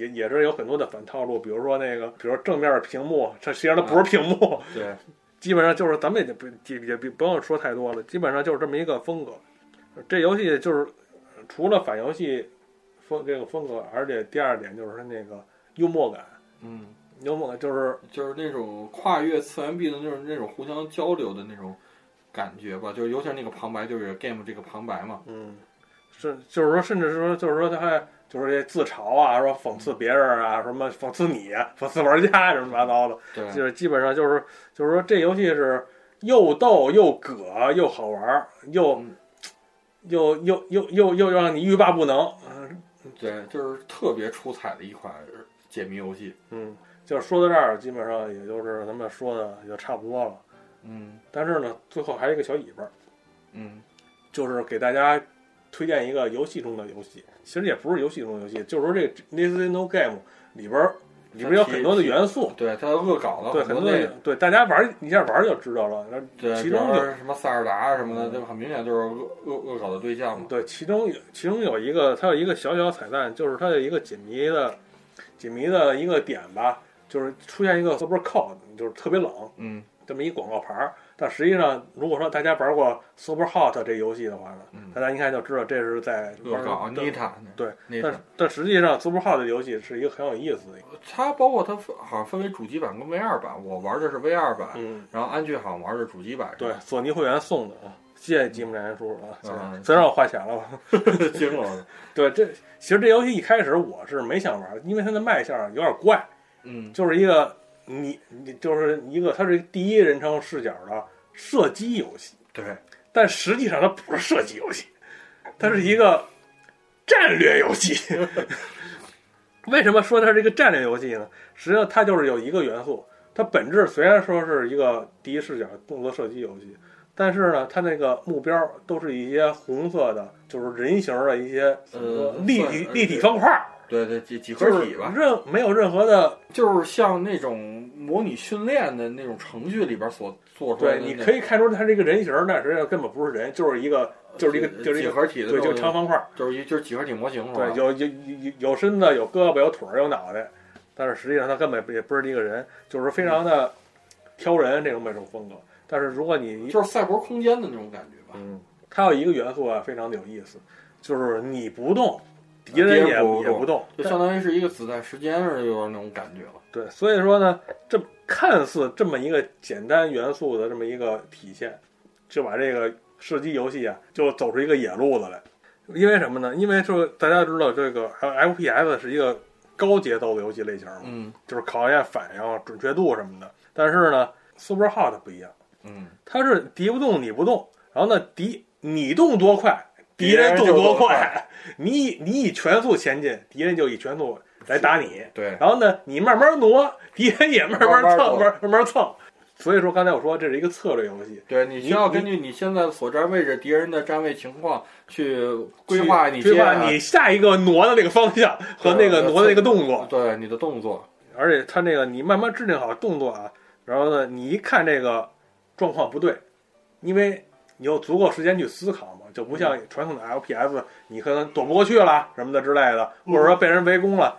[0.00, 4.94] 也也是有很多的反套路，比如说那个，比如正面屏幕，这实际上它不是屏幕，对，
[5.38, 9.32] 基本上就是咱们也不也也不不用说太多了，基本上就是这么一个风格。
[10.08, 10.86] 这游戏就是
[11.48, 12.48] 除了反游戏
[13.00, 15.44] 风这个风格，而且第二点就是它那个
[15.74, 16.24] 幽默感，
[16.62, 16.86] 嗯，
[17.22, 21.74] 幽默感就是就是那种跨越次元壁的那种那种互相交流的那种
[22.32, 25.56] 感觉吧，就是尤其是那个旁白，就是 game 这个旁白嘛，嗯，
[26.16, 33.18] 是就是说，甚至是说就是说他还就是这自嘲啊，说讽刺别人啊，什么讽刺你，讽刺玩家什么乱七八糟的。
[33.34, 34.42] 对，就是基本上就是
[34.72, 35.84] 就是说这游戏是
[36.20, 39.16] 又逗又葛又好玩儿，又、嗯
[40.04, 42.32] 又又又又又让你欲罢不能。
[42.50, 42.82] 嗯
[43.18, 45.12] 对，就是特别出彩的一款
[45.68, 46.34] 解谜游戏。
[46.50, 46.74] 嗯，
[47.04, 50.38] 就是说到这儿，基本上也就是咱们说的也差不多了。
[50.84, 52.82] 嗯，但是呢，最后还有一个小尾巴，
[53.52, 53.82] 嗯
[54.32, 55.20] 就是给大家
[55.72, 60.18] 推荐一个游戏中的游戏，其实也不是游戏中的游戏，就是说这个 Nintendo Game
[60.54, 60.94] 里边儿
[61.32, 66.04] 里边有很多的元素，对，他恶搞了对，很多的对大家玩儿一下玩儿就知道了。
[66.10, 70.46] 那对，其中有比如说什么塞尔达什么的，就很明显就是恶恶恶搞的对象嘛。
[70.48, 74.74] 对，其中有其中有一个，它有一个小小彩蛋，就是它的一个解谜的
[75.38, 79.80] 解谜的一个点吧，就是出现一个 Super Code，就是特别冷嗯
[80.10, 80.92] 这么一广告牌儿。
[81.16, 87.72] 但实际上，如果说大家玩过 Super Hot 这游戏的话呢，嗯，大家应该就知道这是在玩恶搞对妮塔，对，
[88.02, 100.64] 但但实际上 Super Hot 的游戏是一个很有意思的一个，它包括它分好像分为主机版跟 VR 版，我玩的是 VR 版，嗯，然后安俊好像玩的是主机版，对，索尼会员送的啊，谢谢吉姆战叔啊，嗯虽然我花钱了吧？
[101.34, 102.46] 惊了，对，这
[102.78, 106.26] 其实这游戏一开始我是没想玩，因为它的卖相有点怪。
[106.62, 107.56] 嗯就是一个
[107.90, 112.64] 你你就是一个它是第一人称视角的射击游戏，对，
[113.12, 114.86] 但实际上它不是射击游戏，
[115.58, 116.24] 它是一个
[117.06, 117.94] 战略游戏。
[119.66, 121.28] 为什么说它是一个战略游戏呢？
[121.54, 123.04] 实际上它就是有一个元素，
[123.34, 126.76] 它本质虽然说是一个第一视角动作射击游戏，
[127.14, 133.48] 但是呢，它那个目标都是一些红色的，就是人形的一些呃立体立体方块，
[133.90, 137.58] 对对几几何体吧，任没有任何的就是像那种
[137.96, 146.28] 模拟训练的那种程序里边所做出来对，你可以看出它这个人形儿，但实际上根本不是人，就是一个就是一个就是一个几何体的对，就长方块儿。
[146.36, 147.68] 就是一就是几何体模型是吧？
[147.68, 150.48] 对，有有有有身子，有胳膊，有腿儿，有脑袋，
[150.94, 153.72] 但是实际上它根本也不是一个人，就是非常的
[154.38, 155.56] 挑人这种这种风格。
[155.88, 158.38] 但是如果你就是赛博空间的那种感觉吧。
[158.38, 160.58] 嗯，它有一个元素啊，非常的有意思，
[161.02, 162.20] 就是你不动，
[162.72, 166.52] 敌人也也不动，就相当于是一个子弹时间似的，有点那种感觉了。
[166.72, 171.78] 对，所以说呢，这看似这么一个简单元素的这么一个体现，
[172.28, 175.42] 就把这个射击游戏啊，就走出一个野路子来。
[175.92, 176.54] 因为什么呢？
[176.54, 179.36] 因为说大家知道这个 FPS 是一个
[179.74, 183.50] 高节奏的游戏类型嘛，嗯就是考验反应、准确度什么的。
[183.72, 185.50] 但是呢，Super Hot 不一样，
[185.82, 189.84] 嗯，它是敌不动你不动，然后呢敌你动多快，
[190.20, 191.46] 敌敌人动多快。
[191.76, 195.22] 你以你以全速前进，敌人就以全速来打你。
[195.34, 199.12] 对，然后呢，你慢慢挪， 敌人也慢慢蹭，慢慢蹭。
[199.56, 205.38] 所以说，刚才我说这是一个策略游戏，对你需要根据你现在所占位置、敌人的站位情况去
[205.84, 210.06] 规划你规划你下一个挪的那个方向和那个 挪的那个动作。
[210.08, 211.06] 对你的动作。
[211.36, 213.50] 而且它那个你慢慢制定好动作啊，
[213.84, 215.28] 然后呢，你一看这个
[215.76, 216.36] 状况不对，
[217.02, 217.44] 因为
[217.76, 224.38] 你有足够时间去思考嘛，就不像传统的 LPS，你可能躲不过去了什么的之类的，或者说被人围攻了，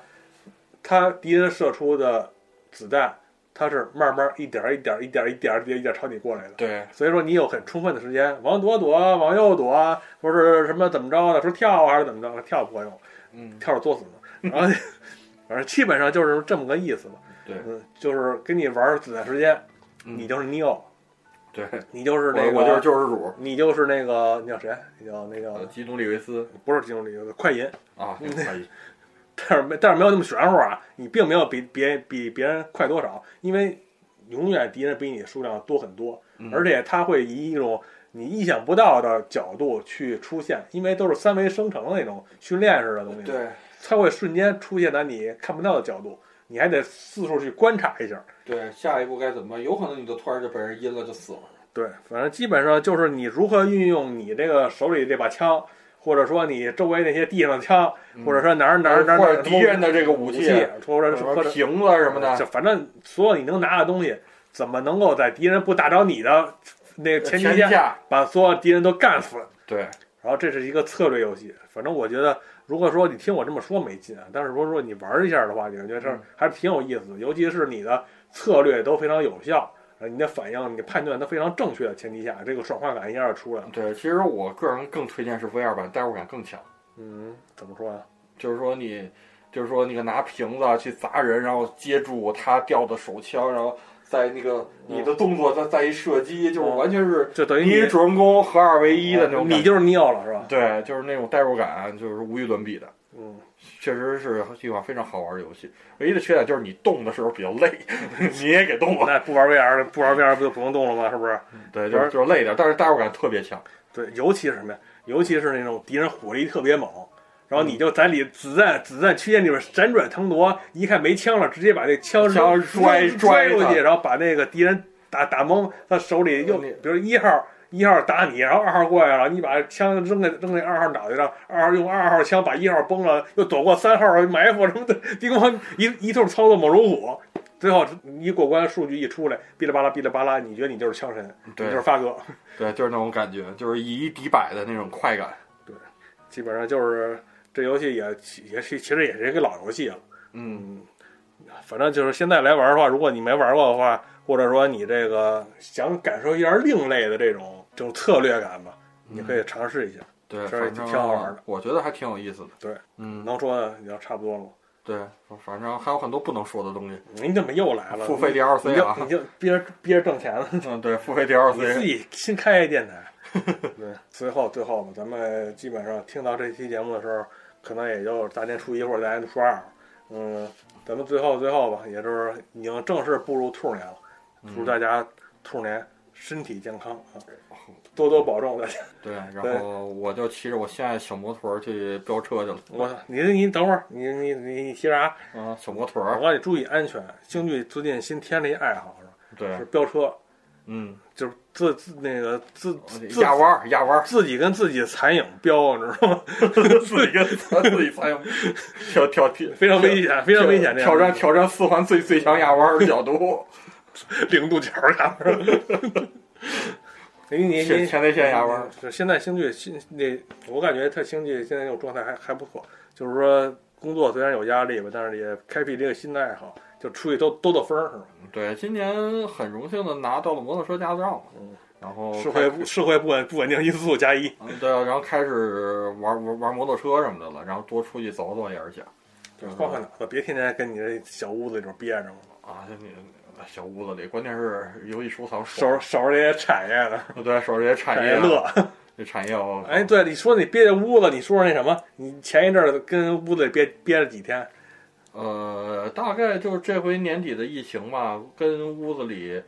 [0.84, 2.30] 他敌人射出的
[2.72, 3.16] 子弹，
[3.54, 6.50] 它是慢慢一点儿一点儿一点儿一点儿一点儿一点朝你过来的。
[6.56, 13.00] 对，所以说你有很充分的时间往左躲，往右躲，或者什么怎么着的，说跳啊还是怎么着，跳不管用，
[13.34, 14.52] 嗯，跳着作死呢。
[14.52, 14.74] 然后
[15.48, 17.16] 反正基本上就是这么个意思吧。
[17.46, 19.60] 对嗯，就是跟你玩子弹时间，
[20.06, 20.80] 嗯你就是 Neo，
[21.54, 24.76] 对，你就是那个，我我就是救世主，你就是那个，你叫谁？
[25.00, 27.66] 你叫那呃个基努里维斯不是基努里维斯快银，
[27.98, 28.68] 啊，嗯可以，
[29.36, 33.80] 但是没但是没有那么玄乎啊，你并没有比别比别人快多少，因为
[34.30, 43.48] 永远敌人比你数量多很多，嗯而且他会以一种你意想不到的角度去出现，因为都是三维生成的那种训练式的东西，对
[43.84, 46.18] 它会瞬间出现在你看不到的角度，
[46.52, 48.22] 你还得四处去观察一下。
[48.44, 49.64] 对，下一步该怎么办？
[49.64, 51.40] 有可能你就突然就被人阴了，就死了。
[51.72, 55.64] 对，反正基本上就是你如何运用你这个手里这把枪，
[55.98, 57.90] 或者说你周围那些地上的枪，
[58.26, 64.14] 或者说哪儿哪儿哪儿哪儿或者敌人的这个武武器，或者什么瓶子什么的，就反正所有你能拿的东西，
[64.52, 66.54] 怎么能够在敌人不打着你的
[66.96, 69.38] 那个前提下，下，把所有敌人都干死？
[69.66, 69.88] 对，
[70.22, 72.38] 然后这是一个策略游戏，反正我觉得，
[72.72, 79.70] 如果说你听我这么说没劲啊，但是如果说你玩一下的话，你感觉得这嗯还是挺有意思的，尤其是你的策略都非常有效，
[80.00, 83.68] 呃你的反应、你的判断都非常正确的前提下，这个爽快感一下就出来了。
[83.74, 86.58] 对，其实我个人更推荐是 VR 版，代入感更强。
[86.98, 88.00] 嗯，怎么说啊？
[88.38, 89.12] 就是说你，
[89.52, 93.78] 就是说那个拿瓶子去砸人，然后接住他掉的手枪，然后
[94.12, 99.50] 在那个你的动作再再一射击，就是完全是就等于你主人公合二为一的那种。
[99.50, 100.44] 你就是 Neo 了是吧？
[100.50, 102.86] 对，就是那种代入感，就是无与伦比的。
[103.18, 103.38] 嗯，
[103.80, 107.72] 确实是一款非常好玩的游戏，唯一的缺点就是你动的时候比较累，
[108.42, 109.06] 你也给动了。
[109.08, 111.10] 那不玩 VR 不玩 VR 不就不用动了吗？
[111.10, 111.40] 是不是？
[111.72, 113.62] 对，就是就是累点，但是代入感特别强。
[113.94, 114.80] 对，尤其是什么呀？
[115.06, 116.90] 尤其是那种敌人火力特别猛，
[117.52, 137.20] 然后你嗯就在里子弹子弹区间里边闪转腾挪，一看没枪了，直接把那枪枪拽拽拽过去，然后把那个敌人打打懵，他手里又比如一号一号打你，然后二号过来了，你把枪扔在扔在二号脑袋上，二号用二号枪把一号崩了，又躲过三号埋伏什么的，叮咣一一通操作猛如虎。
[137.60, 137.86] 最后
[138.20, 142.16] 一过关，数据一出来，哔哩吧啦哔哩吧啦，你觉得你就是枪神，你就是发哥，
[142.58, 145.28] 对，就是那种感觉，就是以一敌百的那种快感。
[145.64, 145.76] 对
[146.28, 147.20] 基本上就是
[147.54, 148.04] 这游戏也
[148.52, 149.98] 也是其实也是一个老游戏了。
[150.34, 150.82] 嗯，
[151.64, 158.78] 反正就是现在来玩的话，如果你没玩过的话，或者说你这个想感受一下另类的这种这种策略感吧，
[159.10, 160.00] 你可以尝试一下。
[160.28, 162.50] 对，挺好玩的我觉得还挺有意思的。
[162.58, 164.46] 对，嗯，能说的已经差不多了。
[164.84, 164.98] 对，
[165.46, 166.98] 反正还有很多不能说的东西。
[167.16, 168.06] 你怎么又来了？
[168.06, 170.48] 付费你 DLC 啊就你就憋着憋着挣钱了。
[170.54, 171.82] 嗯，对，付费你自 DLC 自。
[171.82, 173.04] 己新开一电台。
[173.78, 177.26] 对，最后最后吧，咱们基本上听到这期节目的时候，
[177.62, 179.64] 可能也就大年初一或者大年初二。
[180.10, 180.48] 嗯，
[180.86, 183.98] 咱们最后最后吧，也就是已经正式步入兔年了，
[184.54, 185.08] 祝大家
[185.44, 187.16] 兔年身体健康啊，
[187.96, 188.80] 多多保重大家。
[189.02, 192.58] 对，然后我就骑着我现在小摩托去飙车去了。
[192.70, 195.16] 我操，你你等会儿，你你你你骑啥？
[195.34, 196.14] 啊，小摩托我。
[196.16, 197.02] 告诉你注意安全。
[197.24, 199.14] 京剧最近新添了一爱好是吧？
[199.38, 200.14] 对是，飙车，
[200.74, 206.22] 嗯，就是自自那个自自压弯儿，压弯儿，自己跟自己残影飙，你知道吗？
[206.86, 207.36] 自己跟自
[207.84, 208.18] 己残影
[208.94, 210.74] 挑挑挑，非常危险，非常危险。
[210.78, 213.46] 挑战挑战四环最最强压弯儿的角度，
[214.32, 214.96] 零度角儿
[217.30, 218.70] 你你你前前列腺压弯儿。
[218.80, 220.18] 是现在星剧新那，
[220.48, 222.66] 我感觉他星剧现在这种状态还还不错，
[222.96, 228.04] 就是说工作虽然有压力吧，但是也开辟了一个新的爱好，就出去兜兜兜风儿是吧？
[228.32, 238.86] 对，今年很荣幸的拿到了摩托车驾照，嗯，然后社会不社会不稳不稳定因素加一，嗯对啊，然后开始玩玩玩摩托车什么的了，然后多出去走走也是想
[239.40, 242.92] 就换换脑子，别天天跟你这小屋子里边憋着嘛，啊，就你
[243.48, 248.46] 小屋子里，关键是游戏收藏收拾收拾这些产业的， 对手这些产产业乐。
[248.98, 251.76] 这产业哦哎，对，你说你憋在屋子，你说说那什么？
[251.96, 254.46] 你前一阵儿跟屋子里憋憋了几天？
[255.14, 259.42] 呃，大概就是这回年底的疫情吧，跟屋子里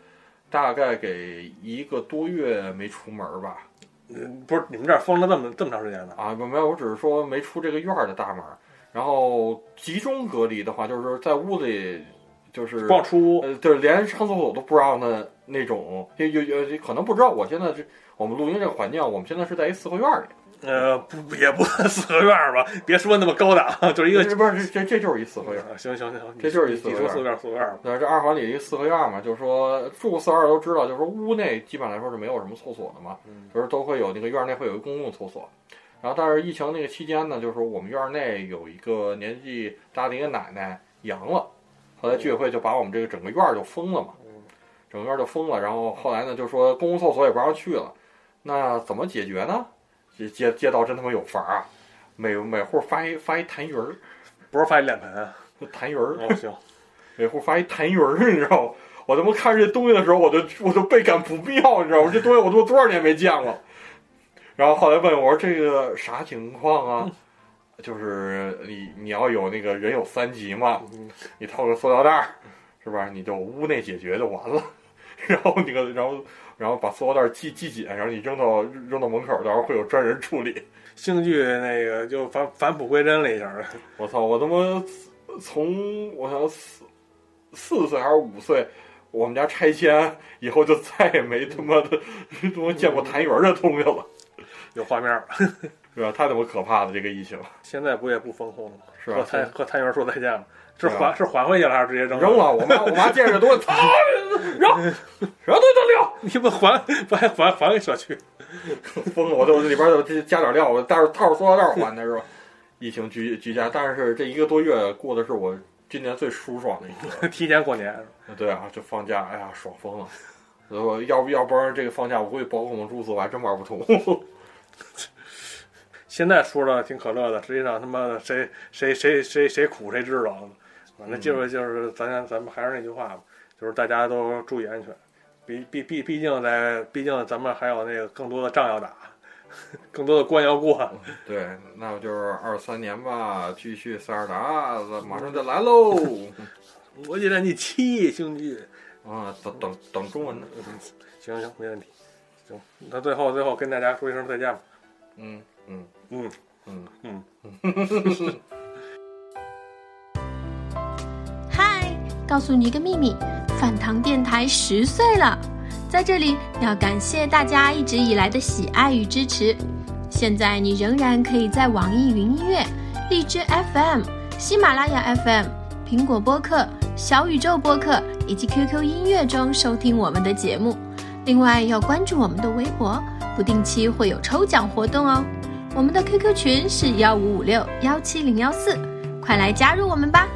[0.49, 3.57] 大概给一个多月没出门吧。
[4.09, 6.13] 嗯，不是，你们这儿封了这么这么长时间呢？
[6.17, 8.43] 啊，没有，我只是说没出这个院儿的大门。
[8.91, 12.03] 然后集中隔离的话，就是在屋里，
[12.51, 13.41] 就是不让出屋。
[13.41, 16.07] 呃，对，连上厕所都不让的那种。
[16.17, 17.83] 有有有，可能不知道，我现在这
[18.17, 20.25] 我们录音这个环境，我们现在是在一四合院里。
[20.65, 22.65] 呃，不也不四合院儿吧？
[22.85, 24.23] 别说那么高档，就是一个。
[24.23, 25.61] 这不是这这就是一四合院。
[25.63, 27.77] 啊行行行，这就是一四合院四合院儿四合院儿。
[27.83, 35.49] 对，这二环里一四合院嘛，就是说住四合院都知道，就是说屋内基本来说是没有什么厕所的嘛，嗯就是都会有那个院内会有一个公共厕所。
[36.01, 41.47] 然后但是疫情那个期间呢，就是说我们院内有一个年纪大的一个奶奶阳了，
[42.01, 44.09] 后来居委会就把我们这个整个院儿就封了嘛，
[44.91, 45.61] 整个院儿就封了。
[45.61, 47.93] 然后后来呢，就说公共厕所也不让去了，
[48.41, 49.65] 那怎么解决呢？
[50.17, 51.65] 街街街道真他妈有法儿啊！
[52.15, 53.95] 每每户发一发一痰盂儿，
[54.51, 55.35] 不是发一脸盆啊？
[55.71, 56.53] 痰盂儿，哦，行，
[57.15, 58.71] 每户发一痰盂儿，你知道吗？
[59.05, 62.11] 我他妈看这东西的时候，我就我就倍感不妙，你知道吗？
[62.13, 63.59] 这东西我都多少年没见过。
[64.55, 67.11] 然后后来问我说这个啥情况啊？
[67.81, 70.83] 就是你你要有那个人有三级嘛，
[71.39, 72.27] 你套个塑料袋儿，
[72.83, 73.09] 是吧？
[73.11, 74.63] 你就屋内解决就完了。
[75.27, 76.23] 然后那个，然后
[76.57, 80.61] 然后把塑料袋儿系系紧，然后你扔到扔到门口，到时候会有专人处理。
[80.95, 83.65] 星剧那个就返返璞归真了一下儿。
[83.97, 84.21] 我操！
[84.21, 84.83] 我他妈
[85.41, 86.85] 从我想四
[87.53, 88.67] 四岁还是五岁，
[89.11, 91.99] 我们家拆迁以后就再也没他妈的
[92.53, 94.05] 他妈见过痰盂儿这东西了，
[94.75, 95.25] 有画面儿。
[95.95, 96.11] 是吧？
[96.11, 98.83] 太他妈可怕了，这个疫情现在不也不封控了吗？
[99.03, 100.43] 是吧和谭和摊员说再见了，
[100.77, 102.37] 是还是还回去了，还是直接扔扔？
[102.37, 102.51] 了。
[102.51, 103.73] 我妈我妈见着东西，操，
[104.59, 106.77] 扔，什么东西都撂， 你不还
[107.07, 108.17] 不还还还给社区？
[109.15, 109.35] 疯了！
[109.35, 112.21] 我就里边就加点料，我带着套着塑料袋还的是吧？
[112.79, 115.57] 疫情居居家，但是这一个多月过的是我
[115.89, 117.27] 今年最舒爽的一个。
[117.29, 117.97] 提前过年，
[118.35, 120.07] 对啊，就放假，哎呀，爽疯了。
[120.69, 123.79] 我要不要不然这个放假，我估计宝可梦珠子我还真玩不通。
[126.07, 130.49] 现在说的挺可乐的，实际上他妈的谁谁谁谁谁苦谁知道。
[130.97, 133.21] 反正就是就是咱咱们还是那句话吧，
[133.59, 134.95] 就是大家都注意安全。
[135.45, 138.93] 毕毕毕毕竟在毕竟咱们还有那个更多的仗要打，
[139.91, 140.89] 更多的关要过。
[141.25, 145.95] 对，那就是二三年吧，继续塞尔达，马上就来喽。
[147.05, 148.57] 魔界战记七兄弟，
[149.05, 150.47] 啊，等等等中文呢。
[151.19, 151.87] 行行没问题。
[152.47, 152.61] 行，
[152.91, 154.61] 那最后最后跟大家说一声再见吧。
[155.17, 156.31] 嗯嗯嗯
[156.65, 157.23] 嗯嗯。
[157.61, 158.52] 嗨，
[162.33, 163.15] 告诉你一个秘密，
[163.59, 165.37] 饭堂电台十岁了。
[165.87, 169.55] 在这里要感谢大家一直以来的喜爱与支持。
[170.09, 172.65] 现在你仍然可以在网易云音乐、
[173.11, 173.39] 荔枝
[173.75, 174.01] FM、
[174.39, 175.45] 喜马拉雅 FM、
[175.87, 180.75] 苹果播客、小宇宙播客以及 QQ 音乐中收听我们的节目。
[181.25, 182.99] 另外要关注我们的微博，
[183.35, 185.23] 不定期会有抽奖活动哦。
[185.75, 188.75] 我们的 QQ 群是幺五五六幺七零幺四，
[189.21, 190.27] 快来加入我们吧！